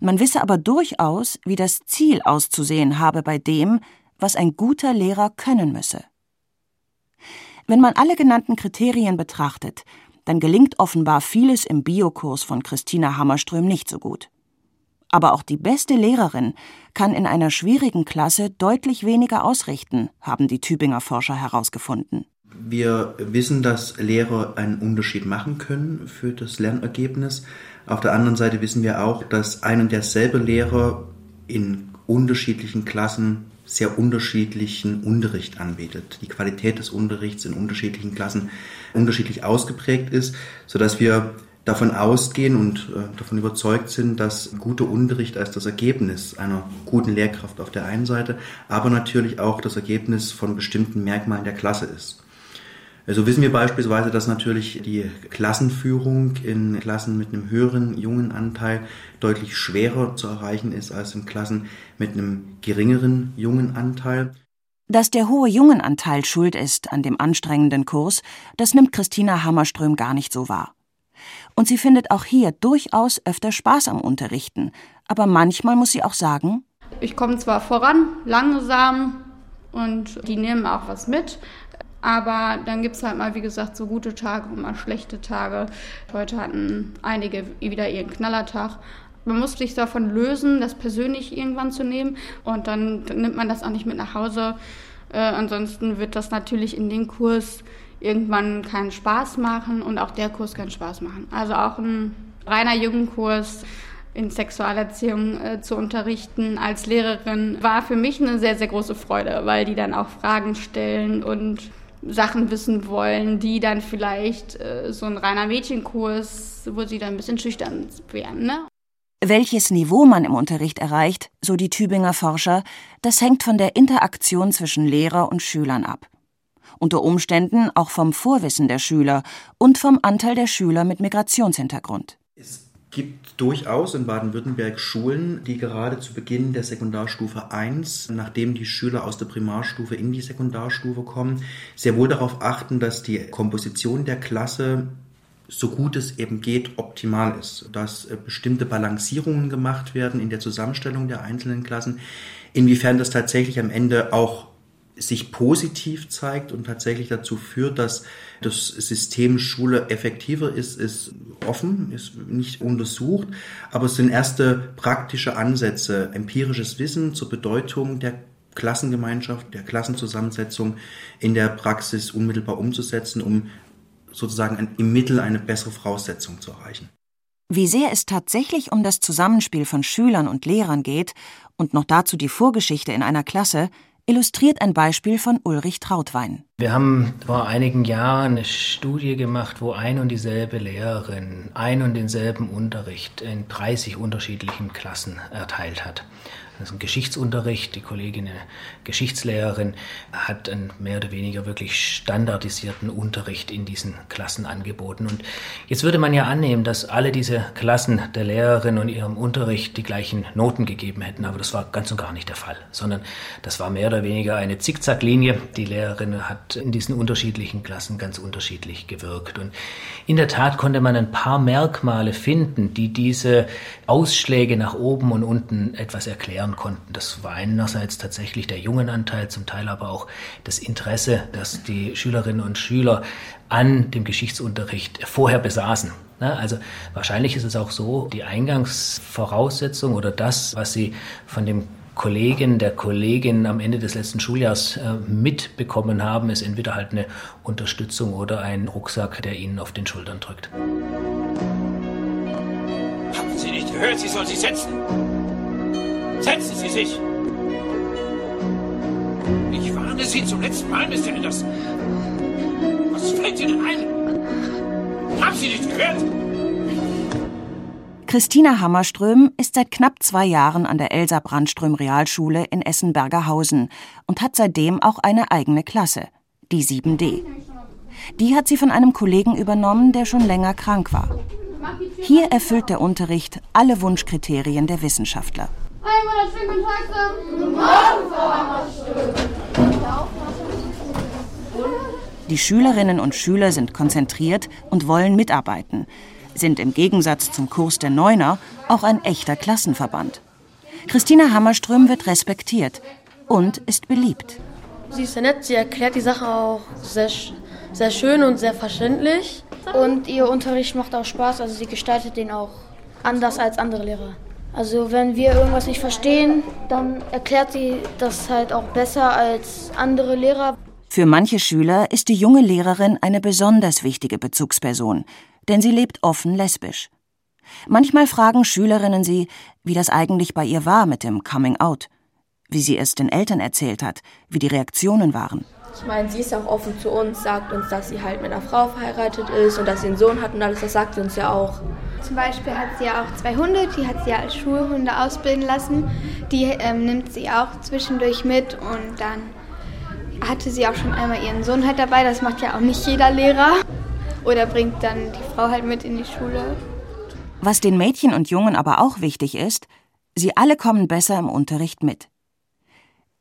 Man 0.00 0.20
wisse 0.20 0.42
aber 0.42 0.58
durchaus, 0.58 1.38
wie 1.46 1.56
das 1.56 1.80
Ziel 1.86 2.20
auszusehen 2.22 2.98
habe 2.98 3.22
bei 3.22 3.38
dem, 3.38 3.80
was 4.18 4.36
ein 4.36 4.54
guter 4.54 4.92
Lehrer 4.92 5.30
können 5.30 5.72
müsse. 5.72 6.04
Wenn 7.66 7.80
man 7.80 7.94
alle 7.94 8.16
genannten 8.16 8.56
Kriterien 8.56 9.16
betrachtet, 9.16 9.84
dann 10.26 10.40
gelingt 10.40 10.78
offenbar 10.78 11.22
vieles 11.22 11.64
im 11.64 11.84
Biokurs 11.84 12.42
von 12.42 12.62
Christina 12.62 13.16
Hammerström 13.16 13.64
nicht 13.64 13.88
so 13.88 13.98
gut. 13.98 14.28
Aber 15.10 15.32
auch 15.32 15.42
die 15.42 15.56
beste 15.56 15.94
Lehrerin 15.94 16.54
kann 16.94 17.14
in 17.14 17.26
einer 17.26 17.50
schwierigen 17.50 18.04
Klasse 18.04 18.50
deutlich 18.50 19.04
weniger 19.04 19.44
ausrichten, 19.44 20.10
haben 20.20 20.48
die 20.48 20.60
Tübinger 20.60 21.00
Forscher 21.00 21.34
herausgefunden. 21.34 22.26
Wir 22.60 23.14
wissen, 23.18 23.62
dass 23.62 23.98
Lehrer 23.98 24.54
einen 24.56 24.78
Unterschied 24.78 25.26
machen 25.26 25.58
können 25.58 26.08
für 26.08 26.32
das 26.32 26.58
Lernergebnis. 26.58 27.44
Auf 27.86 28.00
der 28.00 28.12
anderen 28.12 28.36
Seite 28.36 28.60
wissen 28.60 28.82
wir 28.82 29.04
auch, 29.04 29.22
dass 29.22 29.62
ein 29.62 29.80
und 29.80 29.92
derselbe 29.92 30.38
Lehrer 30.38 31.08
in 31.46 31.90
unterschiedlichen 32.06 32.84
Klassen 32.84 33.46
sehr 33.64 33.98
unterschiedlichen 33.98 35.04
Unterricht 35.04 35.60
anbietet. 35.60 36.20
Die 36.22 36.26
Qualität 36.26 36.78
des 36.78 36.88
Unterrichts 36.88 37.44
in 37.44 37.52
unterschiedlichen 37.52 38.14
Klassen 38.14 38.50
unterschiedlich 38.94 39.44
ausgeprägt 39.44 40.12
ist, 40.12 40.34
sodass 40.66 41.00
wir 41.00 41.34
davon 41.68 41.90
ausgehen 41.90 42.56
und 42.56 42.88
äh, 42.96 43.16
davon 43.18 43.36
überzeugt 43.36 43.90
sind, 43.90 44.18
dass 44.18 44.52
guter 44.58 44.88
Unterricht 44.88 45.36
als 45.36 45.50
das 45.50 45.66
Ergebnis 45.66 46.38
einer 46.38 46.62
guten 46.86 47.14
Lehrkraft 47.14 47.60
auf 47.60 47.70
der 47.70 47.84
einen 47.84 48.06
Seite, 48.06 48.38
aber 48.68 48.88
natürlich 48.88 49.38
auch 49.38 49.60
das 49.60 49.76
Ergebnis 49.76 50.32
von 50.32 50.56
bestimmten 50.56 51.04
Merkmalen 51.04 51.44
der 51.44 51.52
Klasse 51.52 51.84
ist. 51.84 52.22
So 53.04 53.12
also 53.12 53.26
wissen 53.26 53.42
wir 53.42 53.52
beispielsweise, 53.52 54.10
dass 54.10 54.26
natürlich 54.26 54.80
die 54.82 55.10
Klassenführung 55.28 56.36
in 56.42 56.80
Klassen 56.80 57.18
mit 57.18 57.34
einem 57.34 57.50
höheren 57.50 57.98
jungen 57.98 58.32
Anteil 58.32 58.80
deutlich 59.20 59.56
schwerer 59.56 60.16
zu 60.16 60.26
erreichen 60.26 60.72
ist 60.72 60.90
als 60.90 61.14
in 61.14 61.26
Klassen 61.26 61.68
mit 61.98 62.12
einem 62.12 62.56
geringeren 62.62 63.34
jungen 63.36 63.76
Anteil. 63.76 64.34
Dass 64.88 65.10
der 65.10 65.28
hohe 65.28 65.50
Jungenanteil 65.50 66.24
schuld 66.24 66.54
ist 66.54 66.92
an 66.92 67.02
dem 67.02 67.20
anstrengenden 67.20 67.84
Kurs, 67.84 68.22
das 68.56 68.72
nimmt 68.72 68.92
Christina 68.92 69.44
Hammerström 69.44 69.96
gar 69.96 70.14
nicht 70.14 70.32
so 70.32 70.48
wahr. 70.48 70.72
Und 71.58 71.66
sie 71.66 71.76
findet 71.76 72.12
auch 72.12 72.24
hier 72.24 72.52
durchaus 72.52 73.20
öfter 73.24 73.50
Spaß 73.50 73.88
am 73.88 74.00
Unterrichten. 74.00 74.70
Aber 75.08 75.26
manchmal 75.26 75.74
muss 75.74 75.90
sie 75.90 76.04
auch 76.04 76.12
sagen, 76.12 76.62
ich 77.00 77.16
komme 77.16 77.36
zwar 77.38 77.60
voran, 77.60 78.06
langsam 78.24 79.24
und 79.72 80.20
die 80.28 80.36
nehmen 80.36 80.66
auch 80.66 80.86
was 80.86 81.08
mit. 81.08 81.40
Aber 82.00 82.60
dann 82.64 82.82
gibt 82.82 82.94
es 82.94 83.02
halt 83.02 83.18
mal, 83.18 83.34
wie 83.34 83.40
gesagt, 83.40 83.76
so 83.76 83.88
gute 83.88 84.14
Tage 84.14 84.48
und 84.48 84.62
mal 84.62 84.76
schlechte 84.76 85.20
Tage. 85.20 85.66
Heute 86.12 86.36
hatten 86.36 86.94
einige 87.02 87.44
wieder 87.58 87.90
ihren 87.90 88.08
Knallertag. 88.08 88.78
Man 89.24 89.40
muss 89.40 89.54
sich 89.54 89.74
davon 89.74 90.14
lösen, 90.14 90.60
das 90.60 90.76
persönlich 90.76 91.36
irgendwann 91.36 91.72
zu 91.72 91.82
nehmen. 91.82 92.18
Und 92.44 92.68
dann, 92.68 93.02
nimmt 93.02 93.34
man 93.34 93.48
das 93.48 93.64
auch 93.64 93.70
nicht 93.70 93.84
mit 93.84 93.96
nach 93.96 94.14
Hause. 94.14 94.54
Äh, 95.12 95.18
ansonsten 95.18 95.98
wird 95.98 96.14
das 96.14 96.30
natürlich 96.30 96.76
in 96.76 96.88
den 96.88 97.08
Kurs 97.08 97.64
irgendwann 98.00 98.62
keinen 98.62 98.92
Spaß 98.92 99.38
machen 99.38 99.82
und 99.82 99.98
auch 99.98 100.10
der 100.10 100.28
Kurs 100.28 100.54
keinen 100.54 100.70
Spaß 100.70 101.00
machen. 101.00 101.28
Also 101.30 101.54
auch 101.54 101.78
ein 101.78 102.14
reiner 102.46 102.74
Jugendkurs 102.74 103.64
in 104.14 104.30
Sexualerziehung 104.30 105.40
äh, 105.40 105.60
zu 105.60 105.76
unterrichten 105.76 106.58
als 106.58 106.86
Lehrerin 106.86 107.58
war 107.60 107.82
für 107.82 107.96
mich 107.96 108.20
eine 108.20 108.38
sehr, 108.38 108.56
sehr 108.56 108.68
große 108.68 108.94
Freude, 108.94 109.42
weil 109.44 109.64
die 109.64 109.74
dann 109.74 109.94
auch 109.94 110.08
Fragen 110.08 110.54
stellen 110.54 111.22
und 111.22 111.70
Sachen 112.02 112.50
wissen 112.50 112.86
wollen, 112.86 113.38
die 113.38 113.60
dann 113.60 113.80
vielleicht 113.80 114.60
äh, 114.60 114.92
so 114.92 115.06
ein 115.06 115.18
reiner 115.18 115.46
Mädchenkurs, 115.46 116.68
wo 116.72 116.84
sie 116.84 116.98
dann 116.98 117.10
ein 117.10 117.16
bisschen 117.16 117.38
schüchtern 117.38 117.86
wären. 118.10 118.44
Ne? 118.44 118.66
Welches 119.24 119.70
Niveau 119.70 120.04
man 120.04 120.24
im 120.24 120.34
Unterricht 120.34 120.78
erreicht, 120.78 121.30
so 121.44 121.56
die 121.56 121.70
Tübinger 121.70 122.12
Forscher, 122.12 122.62
das 123.02 123.20
hängt 123.20 123.42
von 123.42 123.58
der 123.58 123.76
Interaktion 123.76 124.52
zwischen 124.52 124.86
Lehrer 124.86 125.30
und 125.30 125.42
Schülern 125.42 125.84
ab 125.84 126.08
unter 126.78 127.02
Umständen 127.02 127.70
auch 127.74 127.90
vom 127.90 128.12
Vorwissen 128.12 128.68
der 128.68 128.78
Schüler 128.78 129.22
und 129.58 129.78
vom 129.78 129.98
Anteil 130.02 130.34
der 130.34 130.46
Schüler 130.46 130.84
mit 130.84 131.00
Migrationshintergrund. 131.00 132.18
Es 132.34 132.68
gibt 132.90 133.40
durchaus 133.40 133.94
in 133.94 134.06
Baden-Württemberg 134.06 134.80
Schulen, 134.80 135.44
die 135.44 135.58
gerade 135.58 136.00
zu 136.00 136.14
Beginn 136.14 136.52
der 136.52 136.64
Sekundarstufe 136.64 137.52
1, 137.52 138.10
nachdem 138.10 138.54
die 138.54 138.64
Schüler 138.64 139.04
aus 139.04 139.18
der 139.18 139.26
Primarstufe 139.26 139.94
in 139.94 140.12
die 140.12 140.22
Sekundarstufe 140.22 141.02
kommen, 141.02 141.42
sehr 141.76 141.96
wohl 141.96 142.08
darauf 142.08 142.40
achten, 142.40 142.80
dass 142.80 143.02
die 143.02 143.18
Komposition 143.30 144.04
der 144.04 144.18
Klasse 144.18 144.88
so 145.48 145.70
gut 145.70 145.96
es 145.96 146.18
eben 146.18 146.40
geht, 146.40 146.72
optimal 146.76 147.38
ist, 147.38 147.70
dass 147.72 148.04
äh, 148.04 148.16
bestimmte 148.22 148.66
Balancierungen 148.66 149.48
gemacht 149.48 149.94
werden 149.94 150.20
in 150.20 150.28
der 150.28 150.40
Zusammenstellung 150.40 151.08
der 151.08 151.22
einzelnen 151.22 151.62
Klassen. 151.62 152.00
Inwiefern 152.52 152.98
das 152.98 153.10
tatsächlich 153.10 153.58
am 153.58 153.70
Ende 153.70 154.12
auch 154.12 154.48
sich 154.98 155.32
positiv 155.32 156.08
zeigt 156.08 156.52
und 156.52 156.64
tatsächlich 156.64 157.08
dazu 157.08 157.36
führt, 157.36 157.78
dass 157.78 158.04
das 158.40 158.68
System 158.68 159.38
Schule 159.38 159.88
effektiver 159.90 160.52
ist, 160.52 160.78
ist 160.78 161.12
offen, 161.46 161.92
ist 161.92 162.16
nicht 162.16 162.60
untersucht, 162.60 163.28
aber 163.70 163.86
es 163.86 163.96
sind 163.96 164.10
erste 164.10 164.72
praktische 164.76 165.36
Ansätze, 165.36 166.10
empirisches 166.12 166.78
Wissen 166.78 167.14
zur 167.14 167.28
Bedeutung 167.28 168.00
der 168.00 168.14
Klassengemeinschaft, 168.54 169.54
der 169.54 169.62
Klassenzusammensetzung 169.62 170.76
in 171.20 171.34
der 171.34 171.48
Praxis 171.48 172.10
unmittelbar 172.10 172.58
umzusetzen, 172.58 173.22
um 173.22 173.50
sozusagen 174.12 174.74
im 174.78 174.92
Mittel 174.92 175.20
eine 175.20 175.38
bessere 175.38 175.70
Voraussetzung 175.70 176.40
zu 176.40 176.50
erreichen. 176.50 176.88
Wie 177.50 177.66
sehr 177.66 177.92
es 177.92 178.04
tatsächlich 178.04 178.72
um 178.72 178.82
das 178.82 179.00
Zusammenspiel 179.00 179.64
von 179.64 179.82
Schülern 179.82 180.28
und 180.28 180.44
Lehrern 180.44 180.82
geht 180.82 181.14
und 181.56 181.72
noch 181.72 181.84
dazu 181.84 182.16
die 182.16 182.28
Vorgeschichte 182.28 182.92
in 182.92 183.02
einer 183.02 183.24
Klasse, 183.24 183.70
illustriert 184.08 184.62
ein 184.62 184.72
Beispiel 184.72 185.18
von 185.18 185.38
Ulrich 185.44 185.80
Trautwein. 185.80 186.47
Wir 186.60 186.72
haben 186.72 187.14
vor 187.24 187.46
einigen 187.46 187.84
Jahren 187.84 188.32
eine 188.32 188.44
Studie 188.44 189.14
gemacht, 189.14 189.60
wo 189.60 189.70
ein 189.70 190.00
und 190.00 190.08
dieselbe 190.08 190.58
Lehrerin 190.58 191.50
ein 191.54 191.82
und 191.82 191.94
denselben 191.94 192.50
Unterricht 192.50 193.20
in 193.20 193.46
30 193.46 193.96
unterschiedlichen 193.96 194.72
Klassen 194.72 195.20
erteilt 195.30 195.84
hat. 195.84 196.02
Das 196.58 196.70
ist 196.70 196.74
ein 196.74 196.78
Geschichtsunterricht. 196.80 197.76
Die 197.76 197.80
Kollegin, 197.80 198.26
eine 198.26 198.40
Geschichtslehrerin, 198.82 199.74
hat 200.12 200.48
einen 200.48 200.72
mehr 200.80 200.96
oder 200.96 201.12
weniger 201.12 201.46
wirklich 201.46 201.78
standardisierten 201.78 202.90
Unterricht 202.90 203.50
in 203.50 203.64
diesen 203.64 203.94
Klassen 204.08 204.44
angeboten. 204.44 205.06
Und 205.06 205.22
jetzt 205.68 205.84
würde 205.84 205.98
man 205.98 206.12
ja 206.14 206.24
annehmen, 206.24 206.64
dass 206.64 206.84
alle 206.84 207.12
diese 207.12 207.44
Klassen 207.54 208.00
der 208.14 208.24
Lehrerin 208.24 208.78
und 208.78 208.88
ihrem 208.88 209.16
Unterricht 209.16 209.76
die 209.76 209.82
gleichen 209.84 210.24
Noten 210.34 210.66
gegeben 210.66 211.02
hätten. 211.02 211.24
Aber 211.24 211.38
das 211.38 211.54
war 211.54 211.68
ganz 211.70 211.92
und 211.92 211.96
gar 211.96 212.12
nicht 212.12 212.28
der 212.28 212.36
Fall, 212.36 212.56
sondern 212.72 213.02
das 213.42 213.60
war 213.60 213.70
mehr 213.70 213.86
oder 213.86 214.02
weniger 214.02 214.36
eine 214.36 214.58
Zickzacklinie. 214.58 215.40
Die 215.56 215.64
Lehrerin 215.64 216.28
hat 216.28 216.47
in 216.56 216.72
diesen 216.72 216.94
unterschiedlichen 216.94 217.62
Klassen 217.62 217.98
ganz 217.98 218.18
unterschiedlich 218.18 218.86
gewirkt. 218.86 219.38
Und 219.38 219.52
in 220.06 220.16
der 220.16 220.28
Tat 220.28 220.58
konnte 220.58 220.80
man 220.80 220.96
ein 220.96 221.10
paar 221.10 221.38
Merkmale 221.38 222.12
finden, 222.12 222.74
die 222.74 222.92
diese 222.92 223.46
Ausschläge 223.86 224.56
nach 224.56 224.74
oben 224.74 225.12
und 225.12 225.22
unten 225.24 225.74
etwas 225.74 226.06
erklären 226.06 226.56
konnten. 226.56 226.92
Das 226.92 227.22
war 227.22 227.32
einerseits 227.32 227.98
tatsächlich 227.98 228.46
der 228.46 228.58
Jungenanteil, 228.58 229.28
zum 229.28 229.46
Teil 229.46 229.68
aber 229.68 229.90
auch 229.90 230.06
das 230.44 230.58
Interesse, 230.58 231.24
das 231.32 231.62
die 231.62 231.96
Schülerinnen 231.96 232.40
und 232.40 232.58
Schüler 232.58 233.02
an 233.48 233.90
dem 233.90 234.04
Geschichtsunterricht 234.04 235.06
vorher 235.06 235.38
besaßen. 235.38 235.92
Also 236.20 236.58
wahrscheinlich 236.94 237.36
ist 237.36 237.44
es 237.44 237.54
auch 237.54 237.70
so, 237.70 238.08
die 238.12 238.24
Eingangsvoraussetzung 238.24 239.94
oder 239.94 240.10
das, 240.10 240.56
was 240.56 240.72
sie 240.72 240.94
von 241.26 241.46
dem 241.46 241.68
Kollegen, 241.98 242.58
der 242.58 242.70
Kollegin 242.70 243.44
am 243.44 243.58
Ende 243.58 243.80
des 243.80 243.96
letzten 243.96 244.20
Schuljahres 244.20 244.76
äh, 244.76 244.94
mitbekommen 245.08 246.04
haben, 246.04 246.30
ist 246.30 246.42
entweder 246.42 246.76
halt 246.76 246.92
eine 246.92 247.06
Unterstützung 247.42 248.14
oder 248.14 248.40
ein 248.40 248.68
Rucksack, 248.68 249.20
der 249.22 249.36
ihnen 249.36 249.58
auf 249.58 249.72
den 249.72 249.84
Schultern 249.84 250.20
drückt. 250.20 250.48
Haben 253.18 253.36
Sie 253.36 253.50
nicht 253.50 253.72
gehört? 253.72 253.98
Sie 253.98 254.06
soll 254.06 254.24
sich 254.28 254.38
setzen. 254.38 254.68
Setzen 256.20 256.54
Sie 256.54 256.68
sich! 256.68 257.00
Ich 259.50 259.74
warne 259.74 260.04
Sie 260.04 260.24
zum 260.24 260.40
letzten 260.40 260.70
Mal, 260.70 260.86
Mr. 260.86 261.08
Enders. 261.08 261.44
Was 262.92 263.10
fällt 263.10 263.40
Ihnen 263.40 263.66
ein? 263.66 265.20
Haben 265.20 265.36
Sie 265.36 265.48
nicht 265.48 265.68
gehört? 265.68 266.27
Christina 268.08 268.60
Hammerström 268.60 269.32
ist 269.36 269.54
seit 269.54 269.70
knapp 269.70 270.02
zwei 270.02 270.24
Jahren 270.24 270.64
an 270.64 270.78
der 270.78 270.92
Elsa 270.92 271.20
Brandström 271.20 271.74
Realschule 271.74 272.44
in 272.44 272.62
Essen-Bergerhausen 272.62 273.68
und 274.06 274.22
hat 274.22 274.34
seitdem 274.34 274.82
auch 274.82 274.98
eine 274.98 275.30
eigene 275.30 275.62
Klasse, 275.62 276.08
die 276.50 276.64
7D. 276.64 277.22
Die 278.18 278.34
hat 278.34 278.48
sie 278.48 278.56
von 278.56 278.70
einem 278.70 278.94
Kollegen 278.94 279.36
übernommen, 279.36 279.92
der 279.92 280.06
schon 280.06 280.22
länger 280.22 280.54
krank 280.54 280.90
war. 280.94 281.20
Hier 281.98 282.32
erfüllt 282.32 282.70
der 282.70 282.80
Unterricht 282.80 283.42
alle 283.52 283.82
Wunschkriterien 283.82 284.66
der 284.66 284.80
Wissenschaftler. 284.80 285.50
Die 292.30 292.38
Schülerinnen 292.38 293.00
und 293.00 293.14
Schüler 293.14 293.52
sind 293.52 293.74
konzentriert 293.74 294.48
und 294.70 294.88
wollen 294.88 295.14
mitarbeiten, 295.14 295.86
sind 296.38 296.58
im 296.58 296.72
Gegensatz 296.72 297.30
zum 297.30 297.50
Kurs 297.50 297.78
der 297.78 297.90
Neuner 297.90 298.38
auch 298.68 298.82
ein 298.82 299.04
echter 299.04 299.36
Klassenverband. 299.36 300.20
Christina 300.86 301.32
Hammerström 301.32 301.88
wird 301.88 302.06
respektiert 302.06 302.80
und 303.26 303.58
ist 303.58 303.88
beliebt. 303.88 304.40
Sie 304.90 305.02
ist 305.02 305.12
sehr 305.12 305.22
nett, 305.22 305.44
sie 305.44 305.54
erklärt 305.54 305.94
die 305.94 306.00
Sache 306.00 306.26
auch 306.26 306.60
sehr, 306.82 307.10
sehr 307.72 307.90
schön 307.90 308.22
und 308.22 308.38
sehr 308.38 308.54
verständlich. 308.54 309.42
Und 309.74 310.08
ihr 310.08 310.30
Unterricht 310.30 310.74
macht 310.74 310.94
auch 310.94 311.04
Spaß, 311.04 311.42
also 311.42 311.54
sie 311.54 311.66
gestaltet 311.66 312.16
den 312.16 312.30
auch 312.30 312.50
anders 313.02 313.38
als 313.38 313.58
andere 313.58 313.84
Lehrer. 313.84 314.14
Also 314.54 314.90
wenn 314.90 315.14
wir 315.14 315.34
irgendwas 315.34 315.66
nicht 315.66 315.80
verstehen, 315.80 316.42
dann 316.68 317.02
erklärt 317.12 317.52
sie 317.52 317.76
das 317.98 318.30
halt 318.30 318.52
auch 318.52 318.64
besser 318.64 319.12
als 319.12 319.70
andere 319.76 320.16
Lehrer. 320.16 320.56
Für 320.88 321.04
manche 321.04 321.38
Schüler 321.38 321.90
ist 321.92 322.08
die 322.08 322.14
junge 322.14 322.40
Lehrerin 322.40 322.98
eine 323.02 323.20
besonders 323.20 323.84
wichtige 323.84 324.18
Bezugsperson, 324.18 325.04
denn 325.48 325.60
sie 325.60 325.70
lebt 325.70 325.98
offen 326.02 326.34
lesbisch. 326.34 326.90
Manchmal 327.66 328.06
fragen 328.06 328.44
Schülerinnen 328.44 329.04
sie, 329.04 329.28
wie 329.64 329.74
das 329.74 329.90
eigentlich 329.90 330.34
bei 330.34 330.44
ihr 330.44 330.64
war 330.64 330.86
mit 330.86 331.02
dem 331.02 331.24
Coming 331.24 331.56
Out, 331.58 331.88
wie 332.48 332.60
sie 332.60 332.78
es 332.78 332.94
den 332.94 333.08
Eltern 333.08 333.40
erzählt 333.40 333.82
hat, 333.82 334.00
wie 334.28 334.38
die 334.38 334.46
Reaktionen 334.46 335.14
waren. 335.14 335.44
Ich 335.74 335.86
meine, 335.86 336.10
sie 336.10 336.20
ist 336.20 336.34
auch 336.34 336.46
offen 336.46 336.78
zu 336.80 336.90
uns, 336.90 337.22
sagt 337.22 337.52
uns, 337.52 337.68
dass 337.68 337.90
sie 337.90 338.02
halt 338.02 338.22
mit 338.22 338.32
einer 338.32 338.40
Frau 338.42 338.68
verheiratet 338.68 339.28
ist 339.30 339.58
und 339.58 339.66
dass 339.66 339.82
sie 339.82 339.88
einen 339.88 339.96
Sohn 339.96 340.20
hat 340.20 340.34
und 340.34 340.42
alles, 340.42 340.60
das 340.60 340.72
sagt 340.72 340.94
sie 340.94 341.00
uns 341.00 341.16
ja 341.16 341.32
auch. 341.32 341.60
Zum 342.02 342.16
Beispiel 342.16 342.52
hat 342.52 342.78
sie 342.78 342.84
ja 342.86 343.02
auch 343.02 343.16
zwei 343.16 343.36
Hunde, 343.36 343.68
die 343.76 343.86
hat 343.86 344.04
sie 344.04 344.10
ja 344.10 344.18
als 344.20 344.34
Schulhunde 344.34 344.96
ausbilden 344.98 345.42
lassen. 345.42 345.90
Die 346.32 346.44
ähm, 346.44 346.84
nimmt 346.84 347.12
sie 347.12 347.28
auch 347.28 347.60
zwischendurch 347.60 348.24
mit 348.24 348.54
und 348.54 348.98
dann 348.98 349.30
hatte 350.26 350.50
sie 350.50 350.66
auch 350.66 350.74
schon 350.74 350.92
einmal 350.92 351.22
ihren 351.22 351.44
Sohn 351.44 351.66
halt 351.66 351.78
dabei. 351.78 352.02
Das 352.02 352.22
macht 352.22 352.40
ja 352.40 352.56
auch 352.56 352.60
nicht 352.60 352.86
jeder 352.86 353.10
Lehrer. 353.10 353.56
Oder 354.24 354.46
bringt 354.46 354.82
dann 354.82 355.12
die 355.12 355.34
Frau 355.34 355.48
halt 355.48 355.64
mit 355.64 355.84
in 355.84 355.96
die 355.96 356.04
Schule. 356.04 356.56
Was 357.40 357.60
den 357.60 357.78
Mädchen 357.78 358.12
und 358.12 358.30
Jungen 358.30 358.56
aber 358.56 358.80
auch 358.80 359.00
wichtig 359.00 359.36
ist, 359.36 359.68
sie 360.16 360.36
alle 360.36 360.56
kommen 360.56 360.88
besser 360.88 361.18
im 361.18 361.28
Unterricht 361.28 361.82
mit. 361.82 362.08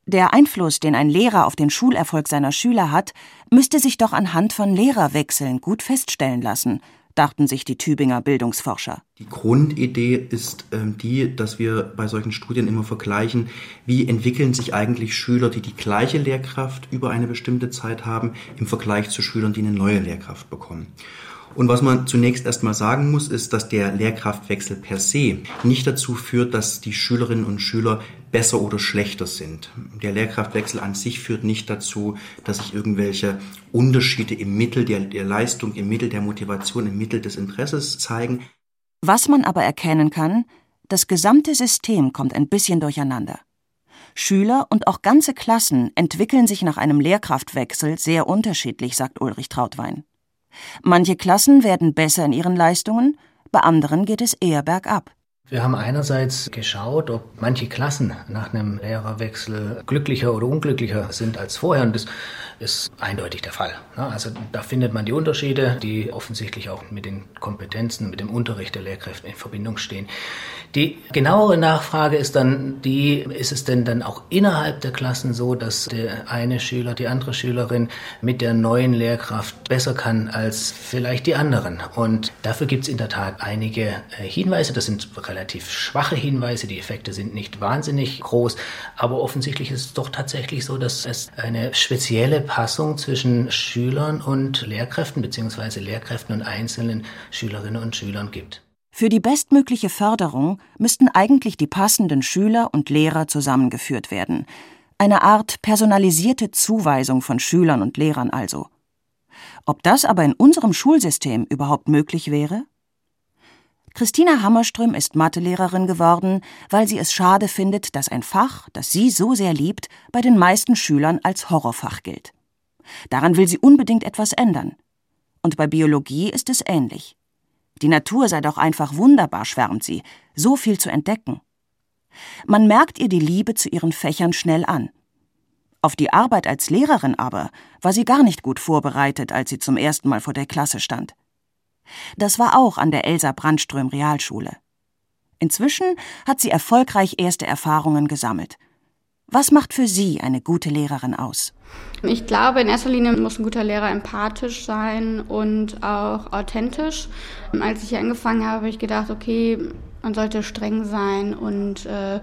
Der 0.05 0.33
Einfluss, 0.33 0.79
den 0.79 0.95
ein 0.95 1.09
Lehrer 1.09 1.45
auf 1.45 1.55
den 1.55 1.69
Schulerfolg 1.69 2.29
seiner 2.29 2.53
Schüler 2.53 2.91
hat, 2.91 3.13
müsste 3.51 3.79
sich 3.79 3.97
doch 3.97 4.13
anhand 4.13 4.53
von 4.53 4.73
Lehrerwechseln 4.73 5.59
gut 5.59 5.83
feststellen 5.83 6.41
lassen, 6.41 6.81
dachten 7.17 7.47
sich 7.47 7.65
die 7.65 7.77
Tübinger 7.77 8.21
Bildungsforscher. 8.21 9.01
Die 9.19 9.27
Grundidee 9.27 10.15
ist 10.15 10.65
ähm, 10.71 10.97
die, 10.97 11.35
dass 11.35 11.59
wir 11.59 11.83
bei 11.83 12.07
solchen 12.07 12.31
Studien 12.31 12.67
immer 12.67 12.83
vergleichen, 12.83 13.49
wie 13.85 14.07
entwickeln 14.07 14.53
sich 14.53 14.73
eigentlich 14.73 15.15
Schüler, 15.15 15.49
die 15.49 15.61
die 15.61 15.75
gleiche 15.75 16.17
Lehrkraft 16.17 16.87
über 16.91 17.09
eine 17.09 17.27
bestimmte 17.27 17.69
Zeit 17.69 18.05
haben, 18.05 18.33
im 18.57 18.67
Vergleich 18.67 19.09
zu 19.09 19.21
Schülern, 19.21 19.53
die 19.53 19.61
eine 19.61 19.71
neue 19.71 19.99
Lehrkraft 19.99 20.49
bekommen. 20.49 20.87
Und 21.57 21.69
was 21.69 21.81
man 21.81 22.05
zunächst 22.05 22.45
erstmal 22.45 22.75
sagen 22.75 23.09
muss, 23.09 23.29
ist, 23.29 23.51
dass 23.51 23.67
der 23.67 23.91
Lehrkraftwechsel 23.91 24.75
per 24.75 24.99
se 24.99 25.39
nicht 25.63 25.87
dazu 25.87 26.13
führt, 26.13 26.53
dass 26.53 26.81
die 26.81 26.93
Schülerinnen 26.93 27.45
und 27.45 27.57
Schüler 27.57 28.01
besser 28.31 28.61
oder 28.61 28.77
schlechter 28.77 29.25
sind. 29.25 29.71
Der 30.03 30.11
Lehrkraftwechsel 30.11 30.79
an 30.79 30.93
sich 30.93 31.19
führt 31.19 31.43
nicht 31.43 31.67
dazu, 31.67 32.15
dass 32.43 32.57
sich 32.57 32.75
irgendwelche 32.75 33.39
Unterschiede 33.71 34.35
im 34.35 34.55
Mittel 34.55 34.85
der, 34.85 34.99
der 34.99 35.23
Leistung, 35.23 35.73
im 35.73 35.89
Mittel 35.89 36.09
der 36.09 36.21
Motivation, 36.21 36.85
im 36.85 36.95
Mittel 36.95 37.21
des 37.21 37.37
Interesses 37.37 37.97
zeigen. 37.97 38.43
Was 39.01 39.27
man 39.27 39.43
aber 39.43 39.63
erkennen 39.63 40.11
kann, 40.11 40.45
das 40.89 41.07
gesamte 41.07 41.55
System 41.55 42.13
kommt 42.13 42.35
ein 42.35 42.49
bisschen 42.49 42.79
durcheinander. 42.79 43.39
Schüler 44.13 44.67
und 44.69 44.85
auch 44.85 45.01
ganze 45.01 45.33
Klassen 45.33 45.89
entwickeln 45.95 46.45
sich 46.45 46.61
nach 46.61 46.77
einem 46.77 46.99
Lehrkraftwechsel 46.99 47.97
sehr 47.97 48.27
unterschiedlich, 48.27 48.95
sagt 48.95 49.19
Ulrich 49.21 49.49
Trautwein. 49.49 50.03
Manche 50.83 51.15
Klassen 51.15 51.63
werden 51.63 51.93
besser 51.93 52.25
in 52.25 52.33
ihren 52.33 52.55
Leistungen, 52.55 53.17
bei 53.51 53.59
anderen 53.59 54.05
geht 54.05 54.21
es 54.21 54.33
eher 54.33 54.63
bergab. 54.63 55.11
Wir 55.49 55.63
haben 55.63 55.75
einerseits 55.75 56.51
geschaut, 56.51 57.09
ob 57.09 57.41
manche 57.41 57.67
Klassen 57.67 58.13
nach 58.27 58.53
einem 58.53 58.79
Lehrerwechsel 58.79 59.81
glücklicher 59.85 60.33
oder 60.33 60.45
unglücklicher 60.45 61.13
sind 61.13 61.37
als 61.37 61.55
vorher. 61.55 61.83
Und 61.83 61.95
das 61.95 62.05
ist 62.59 62.91
eindeutig 62.99 63.41
der 63.41 63.51
Fall. 63.51 63.73
Also 63.95 64.31
da 64.51 64.61
findet 64.61 64.93
man 64.93 65.05
die 65.05 65.11
Unterschiede, 65.11 65.77
die 65.81 66.11
offensichtlich 66.11 66.69
auch 66.69 66.83
mit 66.89 67.05
den 67.05 67.25
Kompetenzen, 67.39 68.09
mit 68.09 68.19
dem 68.19 68.29
Unterricht 68.29 68.75
der 68.75 68.81
Lehrkräfte 68.81 69.27
in 69.27 69.35
Verbindung 69.35 69.77
stehen. 69.77 70.07
Die 70.75 70.97
genauere 71.13 71.57
Nachfrage 71.57 72.17
ist 72.17 72.35
dann 72.35 72.81
die, 72.81 73.19
ist 73.19 73.51
es 73.51 73.63
denn 73.63 73.85
dann 73.85 74.03
auch 74.03 74.23
innerhalb 74.29 74.81
der 74.81 74.91
Klassen 74.91 75.33
so, 75.33 75.55
dass 75.55 75.85
der 75.85 76.29
eine 76.29 76.59
Schüler, 76.59 76.93
die 76.93 77.07
andere 77.07 77.33
Schülerin 77.33 77.87
mit 78.21 78.41
der 78.41 78.53
neuen 78.53 78.93
Lehrkraft 78.93 79.69
besser 79.69 79.93
kann 79.93 80.27
als 80.27 80.71
vielleicht 80.71 81.25
die 81.25 81.35
anderen? 81.35 81.81
Und 81.95 82.33
dafür 82.41 82.67
gibt 82.67 82.83
es 82.83 82.89
in 82.89 82.97
der 82.97 83.09
Tat 83.09 83.35
einige 83.39 83.87
äh, 84.19 84.27
Hinweise. 84.27 84.73
Das 84.73 84.85
sind 84.85 85.07
relativ 85.27 85.71
schwache 85.71 86.15
Hinweise. 86.15 86.67
Die 86.67 86.77
Effekte 86.77 87.13
sind 87.13 87.33
nicht 87.33 87.61
wahnsinnig 87.61 88.19
groß. 88.19 88.57
Aber 88.97 89.21
offensichtlich 89.21 89.71
ist 89.71 89.85
es 89.85 89.93
doch 89.93 90.09
tatsächlich 90.09 90.65
so, 90.65 90.77
dass 90.77 91.05
es 91.05 91.29
eine 91.37 91.73
spezielle 91.73 92.46
Passung 92.47 92.97
zwischen 92.97 93.51
Schülern 93.51 94.21
und 94.21 94.65
Lehrkräften 94.65 95.21
beziehungsweise 95.21 95.79
Lehrkräften 95.79 96.33
und 96.33 96.41
einzelnen 96.41 97.05
Schülerinnen 97.29 97.81
und 97.81 97.95
Schülern 97.95 98.31
gibt. 98.31 98.63
Für 98.91 99.09
die 99.09 99.19
bestmögliche 99.19 99.89
Förderung 99.89 100.59
müssten 100.79 101.07
eigentlich 101.09 101.55
die 101.55 101.67
passenden 101.67 102.23
Schüler 102.23 102.69
und 102.73 102.89
Lehrer 102.89 103.27
zusammengeführt 103.27 104.09
werden. 104.09 104.47
Eine 104.97 105.21
Art 105.21 105.61
personalisierte 105.61 106.49
Zuweisung 106.49 107.21
von 107.21 107.39
Schülern 107.39 107.83
und 107.83 107.97
Lehrern 107.97 108.31
also. 108.31 108.67
Ob 109.67 109.83
das 109.83 110.03
aber 110.05 110.23
in 110.23 110.33
unserem 110.33 110.73
Schulsystem 110.73 111.45
überhaupt 111.47 111.87
möglich 111.87 112.31
wäre? 112.31 112.63
Christina 113.93 114.41
Hammerström 114.43 114.93
ist 114.93 115.15
Mathelehrerin 115.15 115.87
geworden, 115.87 116.41
weil 116.69 116.87
sie 116.87 116.99
es 116.99 117.13
schade 117.13 117.47
findet, 117.47 117.95
dass 117.95 118.09
ein 118.09 118.21
Fach, 118.23 118.69
das 118.73 118.91
sie 118.91 119.09
so 119.09 119.33
sehr 119.33 119.53
liebt, 119.53 119.89
bei 120.11 120.21
den 120.21 120.37
meisten 120.37 120.75
Schülern 120.75 121.19
als 121.23 121.49
Horrorfach 121.49 122.03
gilt. 122.03 122.31
Daran 123.09 123.37
will 123.37 123.47
sie 123.47 123.57
unbedingt 123.57 124.03
etwas 124.03 124.33
ändern. 124.33 124.75
Und 125.41 125.57
bei 125.57 125.67
Biologie 125.67 126.29
ist 126.29 126.49
es 126.49 126.63
ähnlich. 126.65 127.15
Die 127.81 127.87
Natur 127.87 128.27
sei 128.27 128.41
doch 128.41 128.57
einfach 128.57 128.95
wunderbar, 128.95 129.45
schwärmt 129.45 129.83
sie, 129.83 130.03
so 130.35 130.55
viel 130.55 130.79
zu 130.79 130.89
entdecken. 130.89 131.41
Man 132.47 132.67
merkt 132.67 132.99
ihr 132.99 133.09
die 133.09 133.19
Liebe 133.19 133.53
zu 133.53 133.69
ihren 133.69 133.91
Fächern 133.91 134.33
schnell 134.33 134.65
an. 134.65 134.89
Auf 135.81 135.95
die 135.95 136.11
Arbeit 136.11 136.47
als 136.47 136.69
Lehrerin 136.69 137.15
aber 137.15 137.51
war 137.81 137.93
sie 137.93 138.03
gar 138.03 138.23
nicht 138.23 138.41
gut 138.41 138.59
vorbereitet, 138.59 139.31
als 139.31 139.49
sie 139.49 139.59
zum 139.59 139.77
ersten 139.77 140.09
Mal 140.09 140.21
vor 140.21 140.33
der 140.33 140.47
Klasse 140.47 140.79
stand. 140.79 141.13
Das 142.17 142.39
war 142.39 142.57
auch 142.57 142.77
an 142.77 142.91
der 142.91 143.05
Elsa 143.05 143.31
Brandström 143.31 143.87
Realschule. 143.87 144.57
Inzwischen 145.39 145.95
hat 146.25 146.41
sie 146.41 146.49
erfolgreich 146.49 147.15
erste 147.19 147.45
Erfahrungen 147.45 148.07
gesammelt. 148.07 148.57
Was 149.29 149.51
macht 149.51 149.73
für 149.73 149.87
Sie 149.87 150.21
eine 150.21 150.39
gute 150.39 150.69
Lehrerin 150.69 151.13
aus? 151.13 151.51
Ich 152.01 152.27
glaube, 152.27 152.61
in 152.61 152.69
erster 152.69 152.89
Linie 152.89 153.11
muss 153.17 153.37
ein 153.37 153.43
guter 153.43 153.63
Lehrer 153.63 153.91
empathisch 153.91 154.65
sein 154.65 155.19
und 155.19 155.83
auch 155.83 156.31
authentisch. 156.31 157.09
Als 157.59 157.83
ich 157.83 157.89
hier 157.89 157.99
angefangen 157.99 158.45
habe, 158.45 158.57
habe 158.57 158.69
ich 158.69 158.79
gedacht, 158.79 159.09
okay, 159.09 159.57
man 160.07 160.13
sollte 160.13 160.41
streng 160.41 160.85
sein 160.85 161.33
und 161.33 161.85
äh, 161.85 162.21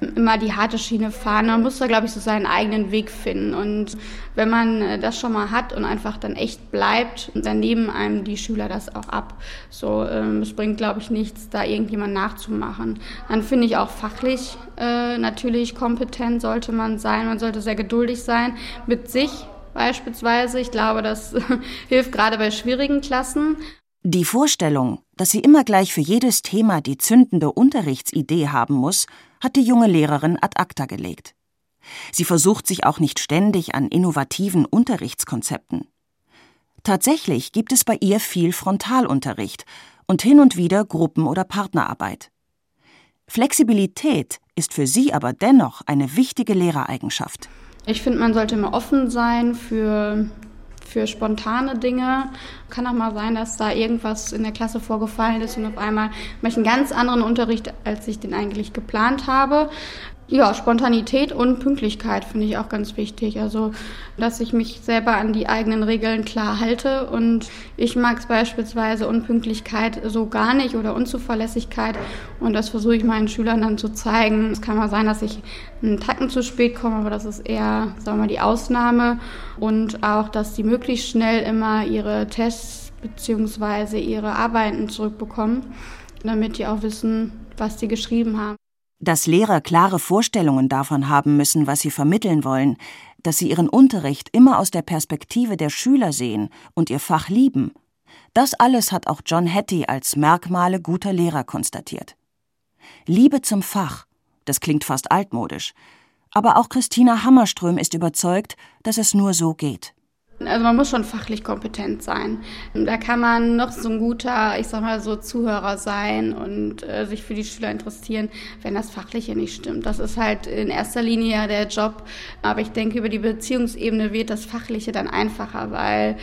immer 0.00 0.38
die 0.38 0.54
harte 0.54 0.78
Schiene 0.78 1.10
fahren. 1.10 1.48
Man 1.48 1.62
muss 1.62 1.78
da, 1.78 1.86
glaube 1.86 2.06
ich, 2.06 2.12
so 2.12 2.18
seinen 2.18 2.46
eigenen 2.46 2.92
Weg 2.92 3.10
finden. 3.10 3.52
Und 3.52 3.98
wenn 4.36 4.48
man 4.48 4.80
äh, 4.80 4.98
das 4.98 5.20
schon 5.20 5.34
mal 5.34 5.50
hat 5.50 5.74
und 5.74 5.84
einfach 5.84 6.16
dann 6.16 6.34
echt 6.34 6.70
bleibt, 6.70 7.30
dann 7.34 7.60
nehmen 7.60 7.90
einem 7.90 8.24
die 8.24 8.38
Schüler 8.38 8.70
das 8.70 8.94
auch 8.96 9.10
ab. 9.10 9.34
So, 9.68 10.06
ähm, 10.06 10.40
es 10.40 10.56
bringt, 10.56 10.78
glaube 10.78 11.00
ich, 11.00 11.10
nichts, 11.10 11.50
da 11.50 11.62
irgendjemand 11.62 12.14
nachzumachen. 12.14 13.00
Dann 13.28 13.42
finde 13.42 13.66
ich 13.66 13.76
auch 13.76 13.90
fachlich 13.90 14.56
äh, 14.78 15.18
natürlich 15.18 15.74
kompetent 15.74 16.40
sollte 16.40 16.72
man 16.72 16.98
sein. 16.98 17.26
Man 17.26 17.38
sollte 17.38 17.60
sehr 17.60 17.76
geduldig 17.76 18.22
sein 18.22 18.56
mit 18.86 19.10
sich 19.10 19.30
beispielsweise. 19.74 20.58
Ich 20.58 20.70
glaube, 20.70 21.02
das 21.02 21.34
hilft 21.88 22.12
gerade 22.12 22.38
bei 22.38 22.50
schwierigen 22.50 23.02
Klassen. 23.02 23.58
Die 24.08 24.24
Vorstellung, 24.24 25.00
dass 25.16 25.32
sie 25.32 25.40
immer 25.40 25.64
gleich 25.64 25.92
für 25.92 26.00
jedes 26.00 26.42
Thema 26.42 26.80
die 26.80 26.96
zündende 26.96 27.50
Unterrichtsidee 27.50 28.46
haben 28.46 28.74
muss, 28.74 29.06
hat 29.42 29.56
die 29.56 29.64
junge 29.64 29.88
Lehrerin 29.88 30.38
ad 30.40 30.60
acta 30.60 30.86
gelegt. 30.86 31.34
Sie 32.12 32.22
versucht 32.22 32.68
sich 32.68 32.84
auch 32.84 33.00
nicht 33.00 33.18
ständig 33.18 33.74
an 33.74 33.88
innovativen 33.88 34.64
Unterrichtskonzepten. 34.64 35.88
Tatsächlich 36.84 37.50
gibt 37.50 37.72
es 37.72 37.82
bei 37.82 37.98
ihr 38.00 38.20
viel 38.20 38.52
Frontalunterricht 38.52 39.64
und 40.06 40.22
hin 40.22 40.38
und 40.38 40.56
wieder 40.56 40.84
Gruppen- 40.84 41.26
oder 41.26 41.42
Partnerarbeit. 41.42 42.30
Flexibilität 43.26 44.38
ist 44.54 44.72
für 44.72 44.86
sie 44.86 45.14
aber 45.14 45.32
dennoch 45.32 45.82
eine 45.84 46.14
wichtige 46.14 46.54
Lehrereigenschaft. 46.54 47.48
Ich 47.86 48.02
finde, 48.02 48.20
man 48.20 48.34
sollte 48.34 48.54
immer 48.54 48.72
offen 48.72 49.10
sein 49.10 49.56
für 49.56 50.30
für 50.96 51.06
spontane 51.06 51.78
Dinge. 51.78 52.30
Kann 52.70 52.86
auch 52.86 52.94
mal 52.94 53.12
sein, 53.12 53.34
dass 53.34 53.58
da 53.58 53.70
irgendwas 53.70 54.32
in 54.32 54.42
der 54.44 54.52
Klasse 54.52 54.80
vorgefallen 54.80 55.42
ist 55.42 55.58
und 55.58 55.66
auf 55.66 55.76
einmal 55.76 56.08
mache 56.40 56.52
ich 56.52 56.56
einen 56.56 56.64
ganz 56.64 56.90
anderen 56.90 57.20
Unterricht, 57.20 57.74
als 57.84 58.08
ich 58.08 58.18
den 58.18 58.32
eigentlich 58.32 58.72
geplant 58.72 59.26
habe. 59.26 59.68
Ja, 60.28 60.54
Spontanität 60.54 61.30
und 61.30 61.60
Pünktlichkeit 61.60 62.24
finde 62.24 62.46
ich 62.46 62.58
auch 62.58 62.68
ganz 62.68 62.96
wichtig. 62.96 63.40
Also, 63.40 63.70
dass 64.16 64.40
ich 64.40 64.52
mich 64.52 64.80
selber 64.82 65.12
an 65.16 65.32
die 65.32 65.48
eigenen 65.48 65.84
Regeln 65.84 66.24
klar 66.24 66.58
halte. 66.58 67.06
Und 67.10 67.48
ich 67.76 67.94
mag 67.94 68.18
es 68.18 68.26
beispielsweise 68.26 69.06
Unpünktlichkeit 69.06 70.00
so 70.04 70.26
gar 70.26 70.52
nicht 70.54 70.74
oder 70.74 70.96
Unzuverlässigkeit. 70.96 71.96
Und 72.40 72.54
das 72.54 72.70
versuche 72.70 72.96
ich 72.96 73.04
meinen 73.04 73.28
Schülern 73.28 73.60
dann 73.60 73.78
zu 73.78 73.90
zeigen. 73.90 74.50
Es 74.50 74.60
kann 74.60 74.76
mal 74.76 74.88
sein, 74.88 75.06
dass 75.06 75.22
ich 75.22 75.38
einen 75.80 76.00
Tacken 76.00 76.28
zu 76.28 76.42
spät 76.42 76.74
komme, 76.74 76.96
aber 76.96 77.10
das 77.10 77.24
ist 77.24 77.48
eher, 77.48 77.94
sagen 77.98 78.18
wir 78.18 78.22
mal, 78.22 78.26
die 78.26 78.40
Ausnahme. 78.40 79.20
Und 79.60 80.02
auch, 80.02 80.28
dass 80.28 80.54
die 80.54 80.64
möglichst 80.64 81.08
schnell 81.08 81.44
immer 81.44 81.84
ihre 81.86 82.26
Tests 82.26 82.90
bzw. 83.00 84.00
ihre 84.00 84.32
Arbeiten 84.34 84.88
zurückbekommen, 84.88 85.66
damit 86.24 86.58
die 86.58 86.66
auch 86.66 86.82
wissen, 86.82 87.30
was 87.56 87.78
sie 87.78 87.86
geschrieben 87.86 88.40
haben. 88.40 88.56
Dass 88.98 89.26
Lehrer 89.26 89.60
klare 89.60 89.98
Vorstellungen 89.98 90.68
davon 90.68 91.08
haben 91.08 91.36
müssen, 91.36 91.66
was 91.66 91.80
sie 91.80 91.90
vermitteln 91.90 92.44
wollen, 92.44 92.76
dass 93.22 93.38
sie 93.38 93.50
ihren 93.50 93.68
Unterricht 93.68 94.28
immer 94.32 94.58
aus 94.58 94.70
der 94.70 94.82
Perspektive 94.82 95.56
der 95.56 95.70
Schüler 95.70 96.12
sehen 96.12 96.48
und 96.74 96.90
ihr 96.90 97.00
Fach 97.00 97.28
lieben, 97.28 97.72
das 98.34 98.54
alles 98.54 98.92
hat 98.92 99.06
auch 99.06 99.20
John 99.24 99.52
Hattie 99.52 99.88
als 99.88 100.14
Merkmale 100.14 100.80
guter 100.80 101.12
Lehrer 101.12 101.44
konstatiert. 101.44 102.16
Liebe 103.06 103.42
zum 103.42 103.62
Fach, 103.62 104.06
das 104.44 104.60
klingt 104.60 104.84
fast 104.84 105.10
altmodisch, 105.10 105.72
aber 106.30 106.56
auch 106.56 106.68
Christina 106.68 107.24
Hammerström 107.24 107.78
ist 107.78 107.94
überzeugt, 107.94 108.56
dass 108.82 108.98
es 108.98 109.14
nur 109.14 109.34
so 109.34 109.54
geht. 109.54 109.95
Also 110.38 110.62
man 110.62 110.76
muss 110.76 110.90
schon 110.90 111.04
fachlich 111.04 111.42
kompetent 111.42 112.02
sein. 112.02 112.38
Da 112.74 112.98
kann 112.98 113.20
man 113.20 113.56
noch 113.56 113.72
so 113.72 113.88
ein 113.88 113.98
guter, 113.98 114.58
ich 114.58 114.66
sag 114.66 114.82
mal 114.82 115.00
so 115.00 115.16
Zuhörer 115.16 115.78
sein 115.78 116.34
und 116.34 116.82
äh, 116.82 117.06
sich 117.06 117.22
für 117.22 117.34
die 117.34 117.44
Schüler 117.44 117.70
interessieren, 117.70 118.28
wenn 118.62 118.74
das 118.74 118.90
Fachliche 118.90 119.34
nicht 119.34 119.54
stimmt. 119.54 119.86
Das 119.86 119.98
ist 119.98 120.18
halt 120.18 120.46
in 120.46 120.68
erster 120.68 121.00
Linie 121.00 121.48
der 121.48 121.66
Job. 121.68 122.04
Aber 122.42 122.60
ich 122.60 122.68
denke, 122.68 122.98
über 122.98 123.08
die 123.08 123.18
Beziehungsebene 123.18 124.12
wird 124.12 124.28
das 124.28 124.44
Fachliche 124.44 124.92
dann 124.92 125.08
einfacher, 125.08 125.70
weil 125.70 126.16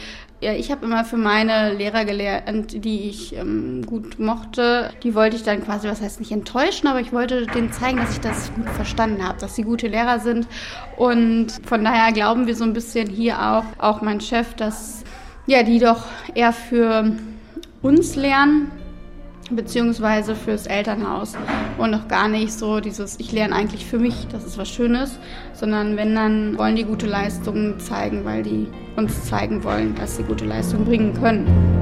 ja, 0.44 0.54
ich 0.54 0.72
habe 0.72 0.86
immer 0.86 1.06
für 1.06 1.18
meine 1.18 1.74
Lehrer 1.74 2.04
gelernt, 2.04 2.84
die 2.84 3.10
ich 3.10 3.36
ähm, 3.36 3.86
gut 3.86 4.20
mochte. 4.20 4.90
Die 5.02 5.16
wollte 5.16 5.38
ich 5.38 5.44
dann 5.44 5.64
quasi, 5.64 5.88
was 5.88 6.02
heißt 6.02 6.20
nicht 6.20 6.32
enttäuschen, 6.32 6.88
aber 6.88 7.00
ich 7.00 7.14
wollte 7.14 7.48
denen 7.48 7.72
zeigen, 7.72 7.98
dass 7.98 8.12
ich 8.12 8.20
das 8.20 8.54
gut 8.54 8.70
verstanden 8.70 9.26
habe, 9.26 9.40
dass 9.40 9.56
sie 9.56 9.64
gute 9.64 9.88
Lehrer 9.88 10.20
sind. 10.20 10.48
Und 10.98 11.48
von 11.66 11.84
daher 11.84 12.12
glauben 12.12 12.46
wir 12.46 12.56
so 12.56 12.66
ein 12.66 12.74
bisschen 12.74 13.08
hier 13.08 13.42
auch, 13.42 13.64
auch 13.78 14.02
mein 14.02 14.20
Chef, 14.20 14.54
dass 14.56 15.04
ja, 15.48 15.64
die 15.64 15.80
doch 15.80 16.04
eher 16.36 16.52
für 16.52 17.12
uns 17.82 18.16
lernen 18.18 18.72
beziehungsweise 19.52 20.36
fürs 20.36 20.68
Elternhaus 20.68 21.34
und 21.78 21.92
noch 21.92 22.08
gar 22.08 22.28
nicht 22.28 22.54
so 22.54 22.80
dieses, 22.80 23.20
ich 23.20 23.32
lerne 23.32 23.56
eigentlich 23.56 23.86
für 23.86 24.00
mich, 24.00 24.28
das 24.32 24.46
ist 24.46 24.58
was 24.58 24.70
Schönes, 24.70 25.20
sondern 25.54 25.98
wenn, 25.98 26.16
dann 26.16 26.58
wollen 26.58 26.76
die 26.76 26.86
gute 26.86 27.08
Leistungen 27.08 27.80
zeigen, 27.80 28.26
weil 28.26 28.44
die 28.44 28.68
uns 28.96 29.26
zeigen 29.26 29.64
wollen, 29.64 29.96
dass 29.96 30.18
sie 30.18 30.24
gute 30.24 30.46
Leistungen 30.46 30.86
bringen 30.86 31.14
können. 31.14 31.73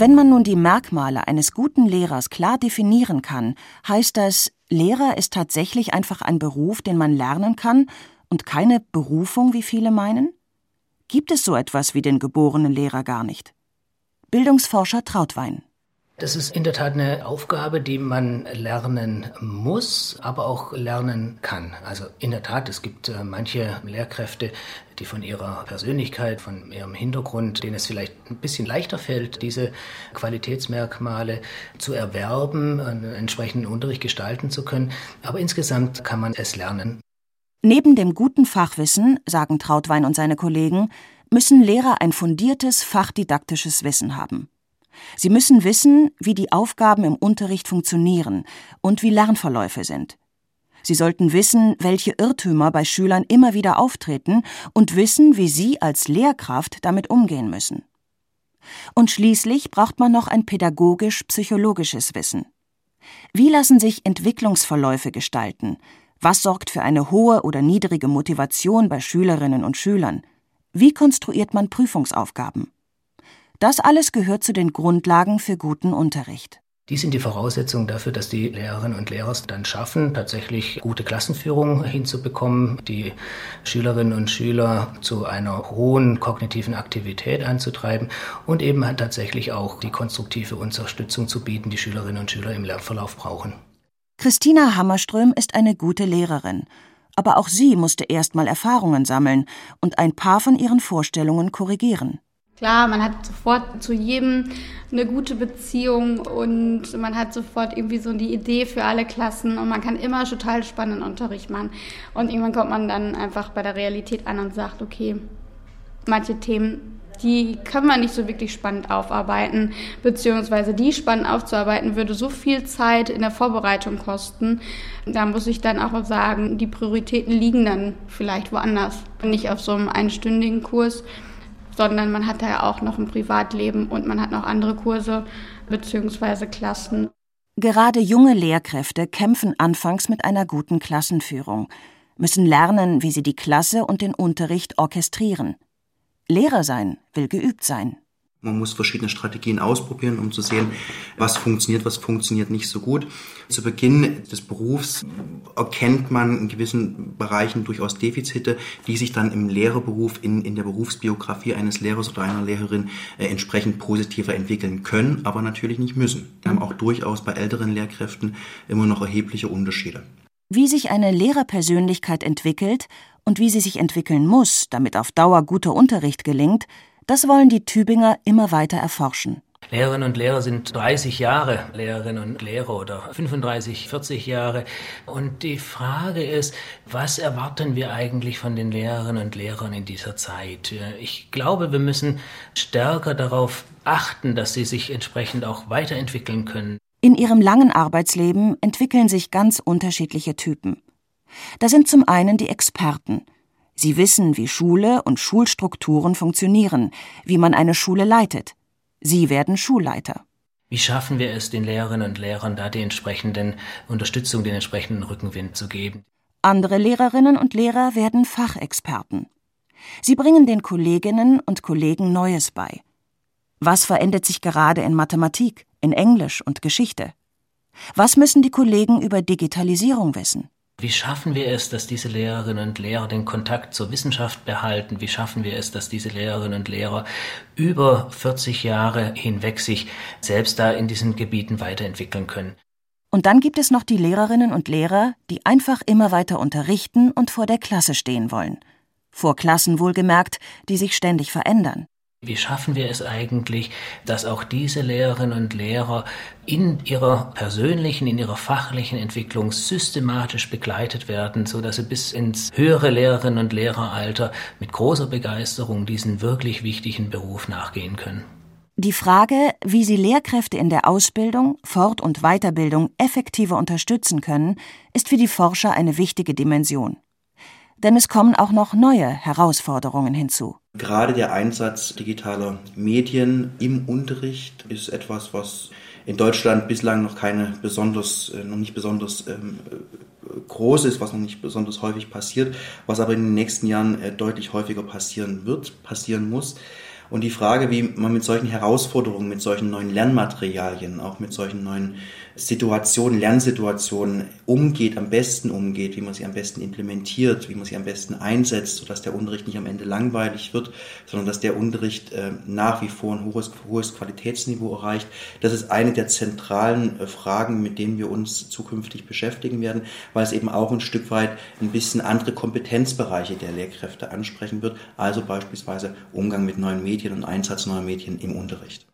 Wenn 0.00 0.14
man 0.14 0.28
nun 0.28 0.44
die 0.44 0.54
Merkmale 0.54 1.26
eines 1.26 1.50
guten 1.50 1.84
Lehrers 1.84 2.30
klar 2.30 2.56
definieren 2.56 3.20
kann, 3.20 3.56
heißt 3.88 4.16
das, 4.16 4.52
Lehrer 4.68 5.18
ist 5.18 5.32
tatsächlich 5.32 5.92
einfach 5.92 6.22
ein 6.22 6.38
Beruf, 6.38 6.82
den 6.82 6.96
man 6.96 7.12
lernen 7.12 7.56
kann 7.56 7.90
und 8.28 8.46
keine 8.46 8.78
Berufung, 8.92 9.54
wie 9.54 9.62
viele 9.64 9.90
meinen? 9.90 10.32
Gibt 11.08 11.32
es 11.32 11.44
so 11.44 11.56
etwas 11.56 11.94
wie 11.94 12.02
den 12.02 12.20
geborenen 12.20 12.70
Lehrer 12.70 13.02
gar 13.02 13.24
nicht? 13.24 13.54
Bildungsforscher 14.30 15.02
Trautwein. 15.02 15.64
Das 16.20 16.34
ist 16.34 16.50
in 16.56 16.64
der 16.64 16.72
Tat 16.72 16.94
eine 16.94 17.24
Aufgabe, 17.24 17.80
die 17.80 17.96
man 17.96 18.44
lernen 18.52 19.30
muss, 19.40 20.18
aber 20.20 20.46
auch 20.46 20.72
lernen 20.72 21.38
kann. 21.42 21.76
Also 21.84 22.06
in 22.18 22.32
der 22.32 22.42
Tat, 22.42 22.68
es 22.68 22.82
gibt 22.82 23.08
äh, 23.08 23.22
manche 23.22 23.80
Lehrkräfte, 23.84 24.50
die 24.98 25.04
von 25.04 25.22
ihrer 25.22 25.64
Persönlichkeit, 25.64 26.40
von 26.40 26.72
ihrem 26.72 26.92
Hintergrund, 26.92 27.62
denen 27.62 27.76
es 27.76 27.86
vielleicht 27.86 28.14
ein 28.32 28.34
bisschen 28.38 28.66
leichter 28.66 28.98
fällt, 28.98 29.42
diese 29.42 29.70
Qualitätsmerkmale 30.12 31.40
zu 31.78 31.92
erwerben, 31.92 32.80
einen 32.80 33.14
entsprechenden 33.14 33.68
Unterricht 33.68 34.02
gestalten 34.02 34.50
zu 34.50 34.64
können. 34.64 34.90
Aber 35.22 35.38
insgesamt 35.38 36.02
kann 36.02 36.18
man 36.18 36.34
es 36.34 36.56
lernen. 36.56 37.00
Neben 37.62 37.94
dem 37.94 38.14
guten 38.14 38.44
Fachwissen, 38.44 39.20
sagen 39.24 39.60
Trautwein 39.60 40.04
und 40.04 40.16
seine 40.16 40.34
Kollegen, 40.34 40.90
müssen 41.32 41.62
Lehrer 41.62 42.00
ein 42.00 42.10
fundiertes 42.10 42.82
fachdidaktisches 42.82 43.84
Wissen 43.84 44.16
haben. 44.16 44.48
Sie 45.16 45.30
müssen 45.30 45.64
wissen, 45.64 46.10
wie 46.18 46.34
die 46.34 46.52
Aufgaben 46.52 47.04
im 47.04 47.14
Unterricht 47.14 47.68
funktionieren 47.68 48.44
und 48.80 49.02
wie 49.02 49.10
Lernverläufe 49.10 49.84
sind. 49.84 50.18
Sie 50.82 50.94
sollten 50.94 51.32
wissen, 51.32 51.76
welche 51.80 52.14
Irrtümer 52.18 52.70
bei 52.70 52.84
Schülern 52.84 53.24
immer 53.28 53.54
wieder 53.54 53.78
auftreten 53.78 54.42
und 54.72 54.96
wissen, 54.96 55.36
wie 55.36 55.48
Sie 55.48 55.82
als 55.82 56.08
Lehrkraft 56.08 56.84
damit 56.84 57.10
umgehen 57.10 57.50
müssen. 57.50 57.84
Und 58.94 59.10
schließlich 59.10 59.70
braucht 59.70 59.98
man 59.98 60.12
noch 60.12 60.28
ein 60.28 60.46
pädagogisch-psychologisches 60.46 62.14
Wissen. 62.14 62.46
Wie 63.32 63.48
lassen 63.48 63.80
sich 63.80 64.04
Entwicklungsverläufe 64.04 65.10
gestalten? 65.12 65.78
Was 66.20 66.42
sorgt 66.42 66.70
für 66.70 66.82
eine 66.82 67.10
hohe 67.10 67.42
oder 67.42 67.62
niedrige 67.62 68.08
Motivation 68.08 68.88
bei 68.88 69.00
Schülerinnen 69.00 69.64
und 69.64 69.76
Schülern? 69.76 70.22
Wie 70.72 70.92
konstruiert 70.92 71.54
man 71.54 71.70
Prüfungsaufgaben? 71.70 72.72
Das 73.60 73.80
alles 73.80 74.12
gehört 74.12 74.44
zu 74.44 74.52
den 74.52 74.72
Grundlagen 74.72 75.40
für 75.40 75.56
guten 75.56 75.92
Unterricht. 75.92 76.60
Die 76.90 76.96
sind 76.96 77.12
die 77.12 77.18
Voraussetzungen 77.18 77.88
dafür, 77.88 78.12
dass 78.12 78.28
die 78.28 78.48
Lehrerinnen 78.48 78.96
und 78.96 79.10
Lehrer 79.10 79.32
es 79.32 79.42
dann 79.42 79.64
schaffen, 79.64 80.14
tatsächlich 80.14 80.80
gute 80.80 81.02
Klassenführung 81.02 81.84
hinzubekommen, 81.84 82.80
die 82.86 83.12
Schülerinnen 83.64 84.14
und 84.14 84.30
Schüler 84.30 84.94
zu 85.02 85.26
einer 85.26 85.70
hohen 85.70 86.18
kognitiven 86.18 86.74
Aktivität 86.74 87.44
anzutreiben 87.44 88.08
und 88.46 88.62
eben 88.62 88.80
tatsächlich 88.96 89.52
auch 89.52 89.80
die 89.80 89.90
konstruktive 89.90 90.56
Unterstützung 90.56 91.26
zu 91.26 91.44
bieten, 91.44 91.68
die 91.68 91.78
Schülerinnen 91.78 92.22
und 92.22 92.30
Schüler 92.30 92.54
im 92.54 92.64
Lernverlauf 92.64 93.16
brauchen. 93.16 93.54
Christina 94.16 94.76
Hammerström 94.76 95.34
ist 95.36 95.54
eine 95.54 95.74
gute 95.74 96.04
Lehrerin, 96.04 96.64
aber 97.16 97.36
auch 97.36 97.48
sie 97.48 97.76
musste 97.76 98.04
erst 98.04 98.34
mal 98.34 98.46
Erfahrungen 98.46 99.04
sammeln 99.04 99.44
und 99.80 99.98
ein 99.98 100.14
paar 100.14 100.40
von 100.40 100.56
ihren 100.56 100.80
Vorstellungen 100.80 101.52
korrigieren. 101.52 102.20
Klar, 102.58 102.88
man 102.88 103.04
hat 103.04 103.24
sofort 103.24 103.84
zu 103.84 103.92
jedem 103.92 104.50
eine 104.90 105.06
gute 105.06 105.36
Beziehung 105.36 106.18
und 106.18 106.92
man 106.98 107.16
hat 107.16 107.32
sofort 107.32 107.76
irgendwie 107.76 107.98
so 107.98 108.12
die 108.12 108.34
Idee 108.34 108.66
für 108.66 108.82
alle 108.82 109.04
Klassen 109.04 109.58
und 109.58 109.68
man 109.68 109.80
kann 109.80 109.94
immer 109.94 110.24
total 110.24 110.64
spannenden 110.64 111.04
Unterricht 111.04 111.50
machen. 111.50 111.70
Und 112.14 112.30
irgendwann 112.30 112.52
kommt 112.52 112.70
man 112.70 112.88
dann 112.88 113.14
einfach 113.14 113.50
bei 113.50 113.62
der 113.62 113.76
Realität 113.76 114.26
an 114.26 114.40
und 114.40 114.56
sagt, 114.56 114.82
okay, 114.82 115.14
manche 116.08 116.40
Themen, 116.40 117.00
die 117.22 117.58
können 117.62 117.86
wir 117.86 117.96
nicht 117.96 118.14
so 118.14 118.26
wirklich 118.26 118.52
spannend 118.52 118.90
aufarbeiten, 118.90 119.72
beziehungsweise 120.02 120.74
die 120.74 120.92
spannend 120.92 121.30
aufzuarbeiten 121.30 121.94
würde 121.94 122.14
so 122.14 122.28
viel 122.28 122.64
Zeit 122.64 123.08
in 123.08 123.20
der 123.20 123.30
Vorbereitung 123.30 123.98
kosten. 123.98 124.62
Da 125.06 125.26
muss 125.26 125.46
ich 125.46 125.60
dann 125.60 125.78
auch 125.78 126.04
sagen, 126.04 126.58
die 126.58 126.66
Prioritäten 126.66 127.32
liegen 127.32 127.64
dann 127.64 127.94
vielleicht 128.08 128.50
woanders, 128.50 128.98
nicht 129.22 129.48
auf 129.48 129.60
so 129.60 129.72
einem 129.72 129.88
einstündigen 129.88 130.64
Kurs 130.64 131.04
sondern 131.78 132.10
man 132.10 132.26
hat 132.26 132.42
da 132.42 132.48
ja 132.48 132.62
auch 132.64 132.82
noch 132.82 132.98
ein 132.98 133.06
Privatleben 133.06 133.86
und 133.86 134.04
man 134.04 134.20
hat 134.20 134.32
noch 134.32 134.42
andere 134.42 134.74
Kurse 134.74 135.24
bzw. 135.68 136.46
Klassen. 136.46 137.08
Gerade 137.56 138.00
junge 138.00 138.34
Lehrkräfte 138.34 139.06
kämpfen 139.06 139.54
anfangs 139.58 140.08
mit 140.08 140.24
einer 140.24 140.44
guten 140.44 140.80
Klassenführung, 140.80 141.68
müssen 142.16 142.44
lernen, 142.44 143.02
wie 143.02 143.12
sie 143.12 143.22
die 143.22 143.36
Klasse 143.36 143.84
und 143.84 144.02
den 144.02 144.12
Unterricht 144.12 144.76
orchestrieren. 144.76 145.54
Lehrer 146.28 146.64
sein 146.64 146.98
will 147.14 147.28
geübt 147.28 147.62
sein. 147.62 147.96
Man 148.40 148.56
muss 148.56 148.72
verschiedene 148.72 149.08
Strategien 149.08 149.58
ausprobieren, 149.58 150.20
um 150.20 150.30
zu 150.30 150.42
sehen, 150.42 150.68
was 151.16 151.36
funktioniert, 151.36 151.84
was 151.84 151.96
funktioniert 151.96 152.50
nicht 152.50 152.68
so 152.68 152.78
gut. 152.78 153.08
Zu 153.48 153.62
Beginn 153.62 154.22
des 154.30 154.42
Berufs 154.42 155.04
erkennt 155.56 156.12
man 156.12 156.38
in 156.38 156.48
gewissen 156.48 157.16
Bereichen 157.16 157.64
durchaus 157.64 157.98
Defizite, 157.98 158.56
die 158.86 158.96
sich 158.96 159.10
dann 159.10 159.32
im 159.32 159.48
Lehrerberuf, 159.48 160.20
in, 160.22 160.42
in 160.42 160.54
der 160.54 160.62
Berufsbiografie 160.62 161.54
eines 161.54 161.80
Lehrers 161.80 162.10
oder 162.10 162.22
einer 162.22 162.42
Lehrerin 162.42 162.90
äh, 163.18 163.26
entsprechend 163.26 163.80
positiver 163.80 164.36
entwickeln 164.36 164.84
können, 164.84 165.22
aber 165.24 165.42
natürlich 165.42 165.80
nicht 165.80 165.96
müssen. 165.96 166.38
Wir 166.42 166.52
haben 166.52 166.62
auch 166.62 166.74
durchaus 166.74 167.24
bei 167.24 167.32
älteren 167.32 167.74
Lehrkräften 167.74 168.36
immer 168.68 168.86
noch 168.86 169.02
erhebliche 169.02 169.48
Unterschiede. 169.48 170.04
Wie 170.48 170.68
sich 170.68 170.92
eine 170.92 171.10
Lehrerpersönlichkeit 171.10 172.22
entwickelt 172.22 172.86
und 173.24 173.40
wie 173.40 173.50
sie 173.50 173.60
sich 173.60 173.78
entwickeln 173.78 174.28
muss, 174.28 174.66
damit 174.70 174.96
auf 174.96 175.10
Dauer 175.10 175.42
guter 175.42 175.74
Unterricht 175.74 176.22
gelingt, 176.22 176.66
das 177.08 177.26
wollen 177.26 177.48
die 177.48 177.64
Tübinger 177.64 178.18
immer 178.24 178.52
weiter 178.52 178.76
erforschen. 178.76 179.42
Lehrerinnen 179.70 180.08
und 180.08 180.16
Lehrer 180.16 180.40
sind 180.40 180.74
30 180.74 181.18
Jahre 181.18 181.66
Lehrerinnen 181.74 182.22
und 182.22 182.42
Lehrer 182.42 182.74
oder 182.74 183.02
35, 183.12 183.88
40 183.88 184.26
Jahre. 184.26 184.64
Und 185.04 185.42
die 185.42 185.58
Frage 185.58 186.22
ist, 186.22 186.54
was 186.86 187.18
erwarten 187.18 187.74
wir 187.74 187.92
eigentlich 187.92 188.38
von 188.38 188.56
den 188.56 188.70
Lehrerinnen 188.70 189.24
und 189.24 189.34
Lehrern 189.34 189.72
in 189.72 189.84
dieser 189.84 190.16
Zeit? 190.16 190.74
Ich 191.00 191.30
glaube, 191.30 191.72
wir 191.72 191.78
müssen 191.78 192.20
stärker 192.54 193.14
darauf 193.14 193.64
achten, 193.84 194.36
dass 194.36 194.54
sie 194.54 194.64
sich 194.64 194.90
entsprechend 194.90 195.44
auch 195.44 195.68
weiterentwickeln 195.68 196.44
können. 196.44 196.78
In 197.00 197.14
ihrem 197.14 197.40
langen 197.40 197.70
Arbeitsleben 197.70 198.56
entwickeln 198.60 199.08
sich 199.08 199.30
ganz 199.30 199.60
unterschiedliche 199.62 200.36
Typen. 200.36 200.82
Da 201.58 201.68
sind 201.68 201.88
zum 201.88 202.06
einen 202.06 202.36
die 202.36 202.48
Experten– 202.48 203.22
Sie 203.80 203.96
wissen, 203.96 204.36
wie 204.36 204.48
Schule 204.48 205.02
und 205.04 205.20
Schulstrukturen 205.20 206.16
funktionieren, 206.16 206.90
wie 207.24 207.38
man 207.38 207.54
eine 207.54 207.74
Schule 207.74 208.02
leitet. 208.02 208.56
Sie 209.00 209.30
werden 209.30 209.56
Schulleiter. 209.56 210.24
Wie 210.68 210.78
schaffen 210.78 211.20
wir 211.20 211.30
es, 211.30 211.50
den 211.50 211.62
Lehrerinnen 211.62 212.08
und 212.10 212.18
Lehrern 212.18 212.56
da 212.56 212.70
die 212.70 212.82
entsprechenden 212.82 213.54
Unterstützung, 213.86 214.42
den 214.42 214.54
entsprechenden 214.54 215.04
Rückenwind 215.04 215.56
zu 215.56 215.68
geben? 215.68 216.04
Andere 216.42 216.76
Lehrerinnen 216.76 217.36
und 217.36 217.54
Lehrer 217.54 217.94
werden 217.94 218.24
Fachexperten. 218.24 219.28
Sie 220.02 220.16
bringen 220.16 220.44
den 220.44 220.62
Kolleginnen 220.62 221.38
und 221.38 221.62
Kollegen 221.62 222.12
Neues 222.12 222.50
bei. 222.50 222.80
Was 223.60 223.84
verändert 223.84 224.26
sich 224.26 224.40
gerade 224.40 224.80
in 224.80 224.92
Mathematik, 224.92 225.66
in 225.80 225.92
Englisch 225.92 226.42
und 226.44 226.62
Geschichte? 226.62 227.12
Was 227.94 228.16
müssen 228.16 228.42
die 228.42 228.50
Kollegen 228.50 229.00
über 229.00 229.22
Digitalisierung 229.22 230.16
wissen? 230.16 230.48
Wie 230.80 230.90
schaffen 230.90 231.34
wir 231.34 231.48
es, 231.48 231.70
dass 231.70 231.88
diese 231.88 232.06
Lehrerinnen 232.06 232.68
und 232.68 232.78
Lehrer 232.78 233.08
den 233.08 233.24
Kontakt 233.24 233.74
zur 233.74 233.90
Wissenschaft 233.90 234.44
behalten? 234.44 235.00
Wie 235.00 235.08
schaffen 235.08 235.42
wir 235.42 235.56
es, 235.56 235.72
dass 235.72 235.88
diese 235.88 236.08
Lehrerinnen 236.08 236.60
und 236.60 236.68
Lehrer 236.68 237.04
über 237.56 238.12
40 238.12 238.62
Jahre 238.62 239.12
hinweg 239.16 239.58
sich 239.58 239.88
selbst 240.20 240.60
da 240.60 240.70
in 240.70 240.86
diesen 240.86 241.16
Gebieten 241.16 241.58
weiterentwickeln 241.58 242.28
können? 242.28 242.54
Und 243.10 243.26
dann 243.26 243.40
gibt 243.40 243.58
es 243.58 243.72
noch 243.72 243.82
die 243.82 243.96
Lehrerinnen 243.96 244.52
und 244.52 244.68
Lehrer, 244.68 245.14
die 245.30 245.44
einfach 245.44 245.82
immer 245.84 246.12
weiter 246.12 246.38
unterrichten 246.38 247.10
und 247.10 247.32
vor 247.32 247.46
der 247.46 247.58
Klasse 247.58 247.96
stehen 247.96 248.30
wollen. 248.30 248.60
Vor 249.10 249.34
Klassen 249.34 249.80
wohlgemerkt, 249.80 250.38
die 250.68 250.76
sich 250.76 250.94
ständig 250.94 251.32
verändern. 251.32 251.86
Wie 252.20 252.36
schaffen 252.36 252.74
wir 252.74 252.90
es 252.90 253.00
eigentlich, 253.00 253.70
dass 254.04 254.24
auch 254.24 254.42
diese 254.42 254.82
Lehrerinnen 254.82 255.44
und 255.44 255.54
Lehrer 255.54 256.04
in 256.46 256.80
ihrer 256.84 257.30
persönlichen, 257.32 258.08
in 258.08 258.18
ihrer 258.18 258.36
fachlichen 258.36 258.98
Entwicklung 258.98 259.52
systematisch 259.52 260.50
begleitet 260.50 261.06
werden, 261.06 261.46
so 261.46 261.60
dass 261.60 261.76
sie 261.76 261.84
bis 261.84 262.12
ins 262.12 262.50
höhere 262.54 262.90
Lehrerinnen 262.90 263.38
und 263.38 263.52
Lehreralter 263.52 264.32
mit 264.58 264.72
großer 264.72 265.06
Begeisterung 265.06 265.86
diesen 265.86 266.20
wirklich 266.20 266.64
wichtigen 266.64 267.08
Beruf 267.08 267.46
nachgehen 267.46 267.94
können? 267.94 268.24
Die 268.74 268.92
Frage, 268.92 269.54
wie 269.64 269.84
sie 269.84 269.96
Lehrkräfte 269.96 270.58
in 270.58 270.70
der 270.70 270.88
Ausbildung, 270.88 271.58
Fort- 271.62 272.00
und 272.00 272.22
Weiterbildung 272.22 272.90
effektiver 272.98 273.56
unterstützen 273.56 274.20
können, 274.20 274.56
ist 274.92 275.08
für 275.08 275.16
die 275.16 275.28
Forscher 275.28 275.70
eine 275.70 275.98
wichtige 275.98 276.34
Dimension 276.34 276.96
denn 277.78 277.96
es 277.96 278.08
kommen 278.08 278.34
auch 278.34 278.50
noch 278.50 278.74
neue 278.74 279.08
Herausforderungen 279.08 280.14
hinzu. 280.14 280.56
Gerade 280.78 281.12
der 281.12 281.32
Einsatz 281.32 281.94
digitaler 281.94 282.58
Medien 282.76 283.50
im 283.58 283.86
Unterricht 283.86 284.64
ist 284.68 284.88
etwas, 284.88 285.34
was 285.34 285.70
in 286.06 286.16
Deutschland 286.16 286.68
bislang 286.68 287.02
noch 287.02 287.16
keine 287.16 287.54
besonders, 287.60 288.30
äh, 288.30 288.44
noch 288.44 288.56
nicht 288.56 288.74
besonders 288.74 289.26
ähm, 289.26 289.58
groß 290.46 290.84
ist, 290.84 291.00
was 291.00 291.12
noch 291.12 291.20
nicht 291.20 291.42
besonders 291.42 291.82
häufig 291.82 292.10
passiert, 292.10 292.54
was 292.86 293.00
aber 293.00 293.12
in 293.12 293.24
den 293.24 293.34
nächsten 293.34 293.66
Jahren 293.66 294.00
äh, 294.00 294.12
deutlich 294.12 294.52
häufiger 294.52 294.82
passieren 294.82 295.44
wird, 295.44 295.82
passieren 295.82 296.30
muss. 296.30 296.56
Und 297.10 297.22
die 297.22 297.30
Frage, 297.30 297.70
wie 297.70 297.82
man 297.82 298.12
mit 298.12 298.22
solchen 298.22 298.46
Herausforderungen, 298.46 299.28
mit 299.28 299.40
solchen 299.40 299.70
neuen 299.70 299.92
Lernmaterialien, 299.92 301.00
auch 301.00 301.20
mit 301.20 301.32
solchen 301.32 301.64
neuen 301.64 301.96
Situationen, 302.38 303.18
Lernsituationen 303.18 304.26
umgeht, 304.46 304.96
am 304.96 305.10
besten 305.10 305.50
umgeht, 305.50 305.96
wie 305.96 306.00
man 306.00 306.14
sie 306.14 306.24
am 306.24 306.32
besten 306.32 306.60
implementiert, 306.60 307.48
wie 307.48 307.54
man 307.54 307.64
sie 307.64 307.76
am 307.76 307.84
besten 307.84 308.14
einsetzt, 308.14 308.76
sodass 308.76 309.02
der 309.02 309.14
Unterricht 309.14 309.46
nicht 309.46 309.58
am 309.58 309.66
Ende 309.66 309.84
langweilig 309.84 310.54
wird, 310.54 310.70
sondern 311.06 311.26
dass 311.26 311.40
der 311.40 311.56
Unterricht 311.56 312.12
äh, 312.12 312.30
nach 312.46 312.80
wie 312.80 312.88
vor 312.88 313.14
ein 313.14 313.24
hohes, 313.24 313.50
hohes 313.68 313.94
Qualitätsniveau 313.96 314.74
erreicht. 314.74 315.08
Das 315.40 315.52
ist 315.52 315.70
eine 315.70 315.92
der 315.92 316.08
zentralen 316.08 317.00
äh, 317.00 317.06
Fragen, 317.06 317.60
mit 317.60 317.78
denen 317.78 317.98
wir 317.98 318.10
uns 318.10 318.48
zukünftig 318.48 319.06
beschäftigen 319.06 319.60
werden, 319.60 319.82
weil 320.14 320.24
es 320.24 320.32
eben 320.32 320.48
auch 320.48 320.72
ein 320.72 320.80
Stück 320.80 321.10
weit 321.10 321.38
ein 321.60 321.70
bisschen 321.70 322.00
andere 322.00 322.32
Kompetenzbereiche 322.32 323.34
der 323.34 323.52
Lehrkräfte 323.52 324.10
ansprechen 324.12 324.62
wird, 324.62 324.76
also 324.96 325.22
beispielsweise 325.22 325.94
Umgang 326.12 326.44
mit 326.44 326.58
neuen 326.58 326.82
Medien 326.82 327.12
und 327.12 327.24
Einsatz 327.24 327.66
neuer 327.66 327.82
Medien 327.82 328.18
im 328.20 328.36
Unterricht. 328.36 328.87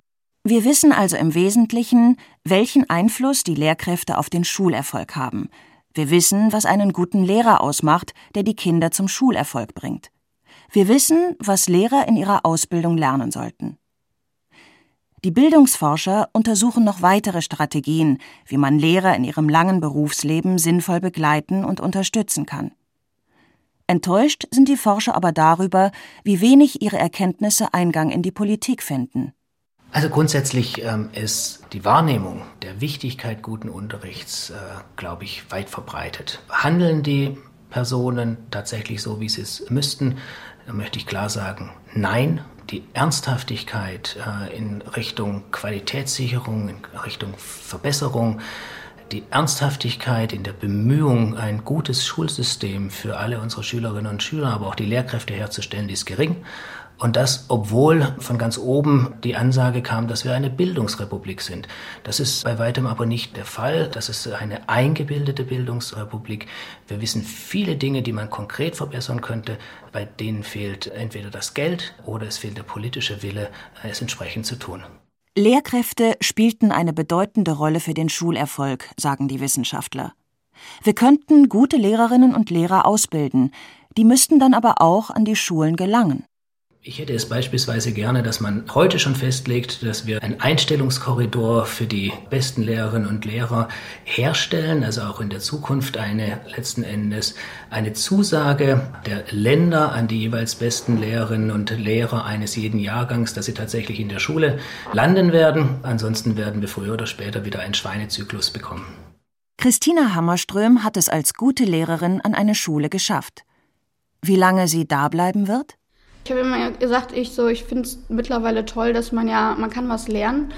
Wir 0.46 0.66
wissen 0.66 0.92
also 0.92 1.16
im 1.16 1.34
Wesentlichen, 1.34 2.18
welchen 2.44 2.88
Einfluss 2.90 3.44
die 3.44 3.54
Lehrkräfte 3.54 4.18
auf 4.18 4.28
den 4.28 4.44
Schulerfolg 4.44 5.16
haben. 5.16 5.48
Wir 5.94 6.10
wissen, 6.10 6.52
was 6.52 6.66
einen 6.66 6.92
guten 6.92 7.24
Lehrer 7.24 7.62
ausmacht, 7.62 8.12
der 8.34 8.42
die 8.42 8.54
Kinder 8.54 8.90
zum 8.90 9.08
Schulerfolg 9.08 9.74
bringt. 9.74 10.10
Wir 10.70 10.86
wissen, 10.86 11.34
was 11.38 11.66
Lehrer 11.66 12.06
in 12.08 12.16
ihrer 12.16 12.44
Ausbildung 12.44 12.98
lernen 12.98 13.30
sollten. 13.30 13.78
Die 15.24 15.30
Bildungsforscher 15.30 16.28
untersuchen 16.34 16.84
noch 16.84 17.00
weitere 17.00 17.40
Strategien, 17.40 18.18
wie 18.44 18.58
man 18.58 18.78
Lehrer 18.78 19.16
in 19.16 19.24
ihrem 19.24 19.48
langen 19.48 19.80
Berufsleben 19.80 20.58
sinnvoll 20.58 21.00
begleiten 21.00 21.64
und 21.64 21.80
unterstützen 21.80 22.44
kann. 22.44 22.72
Enttäuscht 23.86 24.46
sind 24.50 24.68
die 24.68 24.76
Forscher 24.76 25.14
aber 25.14 25.32
darüber, 25.32 25.90
wie 26.22 26.42
wenig 26.42 26.82
ihre 26.82 26.98
Erkenntnisse 26.98 27.72
Eingang 27.72 28.10
in 28.10 28.20
die 28.20 28.32
Politik 28.32 28.82
finden. 28.82 29.32
Also 29.94 30.08
grundsätzlich 30.08 30.82
ähm, 30.82 31.10
ist 31.12 31.60
die 31.72 31.84
Wahrnehmung 31.84 32.42
der 32.62 32.80
Wichtigkeit 32.80 33.42
guten 33.42 33.68
Unterrichts, 33.68 34.50
äh, 34.50 34.54
glaube 34.96 35.22
ich, 35.22 35.52
weit 35.52 35.70
verbreitet. 35.70 36.40
Handeln 36.50 37.04
die 37.04 37.38
Personen 37.70 38.38
tatsächlich 38.50 39.02
so, 39.02 39.20
wie 39.20 39.28
sie 39.28 39.42
es 39.42 39.70
müssten? 39.70 40.16
Da 40.66 40.72
möchte 40.72 40.98
ich 40.98 41.06
klar 41.06 41.30
sagen, 41.30 41.70
nein. 41.94 42.40
Die 42.70 42.82
Ernsthaftigkeit 42.92 44.16
äh, 44.18 44.56
in 44.56 44.82
Richtung 44.82 45.44
Qualitätssicherung, 45.52 46.70
in 46.70 46.76
Richtung 47.04 47.34
Verbesserung, 47.36 48.40
die 49.12 49.22
Ernsthaftigkeit 49.30 50.32
in 50.32 50.42
der 50.42 50.54
Bemühung, 50.54 51.36
ein 51.36 51.64
gutes 51.64 52.04
Schulsystem 52.04 52.90
für 52.90 53.18
alle 53.18 53.40
unsere 53.40 53.62
Schülerinnen 53.62 54.10
und 54.10 54.24
Schüler, 54.24 54.48
aber 54.54 54.66
auch 54.66 54.74
die 54.74 54.86
Lehrkräfte 54.86 55.34
herzustellen, 55.34 55.86
die 55.86 55.94
ist 55.94 56.06
gering. 56.06 56.44
Und 56.98 57.16
das, 57.16 57.46
obwohl 57.48 58.14
von 58.18 58.38
ganz 58.38 58.56
oben 58.56 59.14
die 59.24 59.34
Ansage 59.36 59.82
kam, 59.82 60.06
dass 60.06 60.24
wir 60.24 60.32
eine 60.32 60.48
Bildungsrepublik 60.48 61.40
sind. 61.40 61.66
Das 62.04 62.20
ist 62.20 62.44
bei 62.44 62.58
weitem 62.58 62.86
aber 62.86 63.04
nicht 63.04 63.36
der 63.36 63.44
Fall. 63.44 63.88
Das 63.88 64.08
ist 64.08 64.28
eine 64.28 64.68
eingebildete 64.68 65.44
Bildungsrepublik. 65.44 66.46
Wir 66.86 67.00
wissen 67.00 67.22
viele 67.22 67.76
Dinge, 67.76 68.02
die 68.02 68.12
man 68.12 68.30
konkret 68.30 68.76
verbessern 68.76 69.20
könnte. 69.20 69.58
Bei 69.92 70.04
denen 70.04 70.44
fehlt 70.44 70.86
entweder 70.86 71.30
das 71.30 71.54
Geld 71.54 71.94
oder 72.06 72.26
es 72.26 72.38
fehlt 72.38 72.56
der 72.56 72.62
politische 72.62 73.22
Wille, 73.22 73.50
es 73.82 74.00
entsprechend 74.00 74.46
zu 74.46 74.56
tun. 74.56 74.84
Lehrkräfte 75.36 76.16
spielten 76.20 76.70
eine 76.70 76.92
bedeutende 76.92 77.52
Rolle 77.52 77.80
für 77.80 77.94
den 77.94 78.08
Schulerfolg, 78.08 78.88
sagen 78.96 79.26
die 79.26 79.40
Wissenschaftler. 79.40 80.12
Wir 80.84 80.94
könnten 80.94 81.48
gute 81.48 81.76
Lehrerinnen 81.76 82.36
und 82.36 82.50
Lehrer 82.50 82.86
ausbilden, 82.86 83.50
die 83.96 84.04
müssten 84.04 84.38
dann 84.38 84.54
aber 84.54 84.80
auch 84.80 85.10
an 85.10 85.24
die 85.24 85.34
Schulen 85.34 85.74
gelangen. 85.74 86.24
Ich 86.86 86.98
hätte 86.98 87.14
es 87.14 87.30
beispielsweise 87.30 87.92
gerne, 87.92 88.22
dass 88.22 88.40
man 88.40 88.66
heute 88.74 88.98
schon 88.98 89.14
festlegt, 89.14 89.82
dass 89.82 90.06
wir 90.06 90.22
einen 90.22 90.42
Einstellungskorridor 90.42 91.64
für 91.64 91.86
die 91.86 92.12
besten 92.28 92.62
Lehrerinnen 92.62 93.08
und 93.08 93.24
Lehrer 93.24 93.70
herstellen, 94.04 94.84
also 94.84 95.00
auch 95.00 95.18
in 95.22 95.30
der 95.30 95.40
Zukunft 95.40 95.96
eine 95.96 96.42
letzten 96.54 96.82
Endes 96.82 97.36
eine 97.70 97.94
Zusage 97.94 98.86
der 99.06 99.24
Länder 99.30 99.92
an 99.92 100.08
die 100.08 100.18
jeweils 100.18 100.56
besten 100.56 101.00
Lehrerinnen 101.00 101.52
und 101.52 101.70
Lehrer 101.70 102.26
eines 102.26 102.54
jeden 102.54 102.78
Jahrgangs, 102.78 103.32
dass 103.32 103.46
sie 103.46 103.54
tatsächlich 103.54 103.98
in 103.98 104.10
der 104.10 104.18
Schule 104.18 104.58
landen 104.92 105.32
werden. 105.32 105.78
Ansonsten 105.84 106.36
werden 106.36 106.60
wir 106.60 106.68
früher 106.68 106.92
oder 106.92 107.06
später 107.06 107.46
wieder 107.46 107.60
einen 107.60 107.72
Schweinezyklus 107.72 108.50
bekommen. 108.50 108.84
Christina 109.56 110.14
Hammerström 110.14 110.84
hat 110.84 110.98
es 110.98 111.08
als 111.08 111.32
gute 111.32 111.64
Lehrerin 111.64 112.20
an 112.20 112.34
eine 112.34 112.54
Schule 112.54 112.90
geschafft. 112.90 113.44
Wie 114.20 114.36
lange 114.36 114.68
sie 114.68 114.86
da 114.86 115.08
bleiben 115.08 115.48
wird? 115.48 115.78
Ich 116.24 116.30
habe 116.30 116.40
immer 116.40 116.70
gesagt, 116.70 117.12
ich 117.16 117.32
so, 117.32 117.48
ich 117.48 117.64
finde 117.64 117.84
es 117.84 117.98
mittlerweile 118.08 118.64
toll, 118.64 118.92
dass 118.92 119.12
man 119.12 119.28
ja, 119.28 119.54
man 119.58 119.70
kann 119.70 119.88
was 119.88 120.08
lernen 120.08 120.52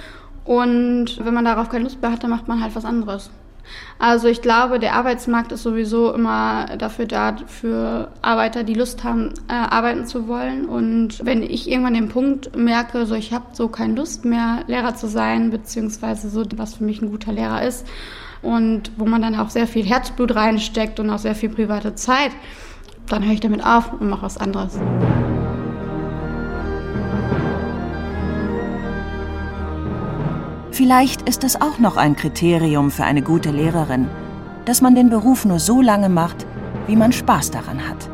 und 0.45 1.25
wenn 1.25 1.35
man 1.35 1.45
darauf 1.45 1.69
keine 1.69 1.85
Lust 1.85 2.01
mehr 2.01 2.13
hat, 2.13 2.23
dann 2.23 2.31
macht 2.31 2.47
man 2.47 2.63
halt 2.63 2.77
was 2.77 2.85
anderes. 2.85 3.31
Also 3.99 4.29
ich 4.29 4.43
glaube, 4.43 4.79
der 4.79 4.95
Arbeitsmarkt 4.95 5.51
ist 5.51 5.65
sowieso 5.65 6.13
immer 6.13 6.67
dafür 6.79 7.07
da, 7.07 7.37
für 7.47 8.13
Arbeiter, 8.23 8.63
die 8.63 8.75
Lust 8.75 9.03
haben, 9.03 9.35
äh, 9.49 9.55
arbeiten 9.55 10.07
zu 10.07 10.29
wollen. 10.29 10.67
Und 10.67 11.25
wenn 11.25 11.43
ich 11.43 11.69
irgendwann 11.69 11.95
den 11.95 12.11
Punkt 12.11 12.55
merke, 12.55 13.05
so 13.07 13.17
ich 13.17 13.33
habe 13.33 13.47
so 13.53 13.67
keine 13.67 13.95
Lust 13.95 14.25
mehr, 14.25 14.61
Lehrer 14.69 14.95
zu 14.95 15.09
sein, 15.09 15.51
beziehungsweise 15.51 16.31
so, 16.31 16.45
was 16.55 16.75
für 16.75 16.85
mich 16.85 17.03
ein 17.03 17.11
guter 17.11 17.33
Lehrer 17.33 17.63
ist, 17.63 17.85
und 18.43 18.93
wo 18.97 19.07
man 19.07 19.23
dann 19.23 19.35
auch 19.35 19.51
sehr 19.51 19.67
viel 19.67 19.85
Herzblut 19.85 20.37
reinsteckt 20.37 21.01
und 21.01 21.11
auch 21.11 21.19
sehr 21.19 21.35
viel 21.35 21.49
private 21.49 21.95
Zeit, 21.97 22.31
dann 23.09 23.25
höre 23.25 23.33
ich 23.33 23.41
damit 23.41 23.65
auf 23.65 23.93
und 23.93 24.09
mache 24.09 24.23
was 24.23 24.37
anderes. 24.37 24.79
Vielleicht 30.77 31.27
ist 31.27 31.43
es 31.43 31.61
auch 31.61 31.79
noch 31.79 31.97
ein 31.97 32.17
Kriterium 32.17 32.91
für 32.91 33.05
eine 33.05 33.23
gute 33.23 33.51
Lehrerin, 33.51 34.09
dass 34.67 34.83
man 34.83 34.95
den 34.95 35.09
Beruf 35.09 35.47
nur 35.47 35.59
so 35.59 35.81
lange 35.81 36.11
macht, 36.11 36.47
wie 36.87 36.97
man 36.97 37.13
Spaß 37.13 37.51
daran 37.51 37.89
hat. 37.89 38.11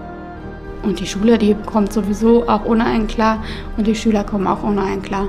Und 0.84 1.00
die 1.00 1.06
Schule, 1.06 1.38
die 1.38 1.56
kommt 1.66 1.92
sowieso 1.92 2.48
auch 2.48 2.64
ohne 2.64 2.84
einen 2.84 3.08
klar 3.08 3.42
und 3.76 3.86
die 3.86 3.94
Schüler 3.94 4.22
kommen 4.22 4.46
auch 4.46 4.62
ohne 4.62 4.82
einen 4.82 5.02
klar. 5.02 5.28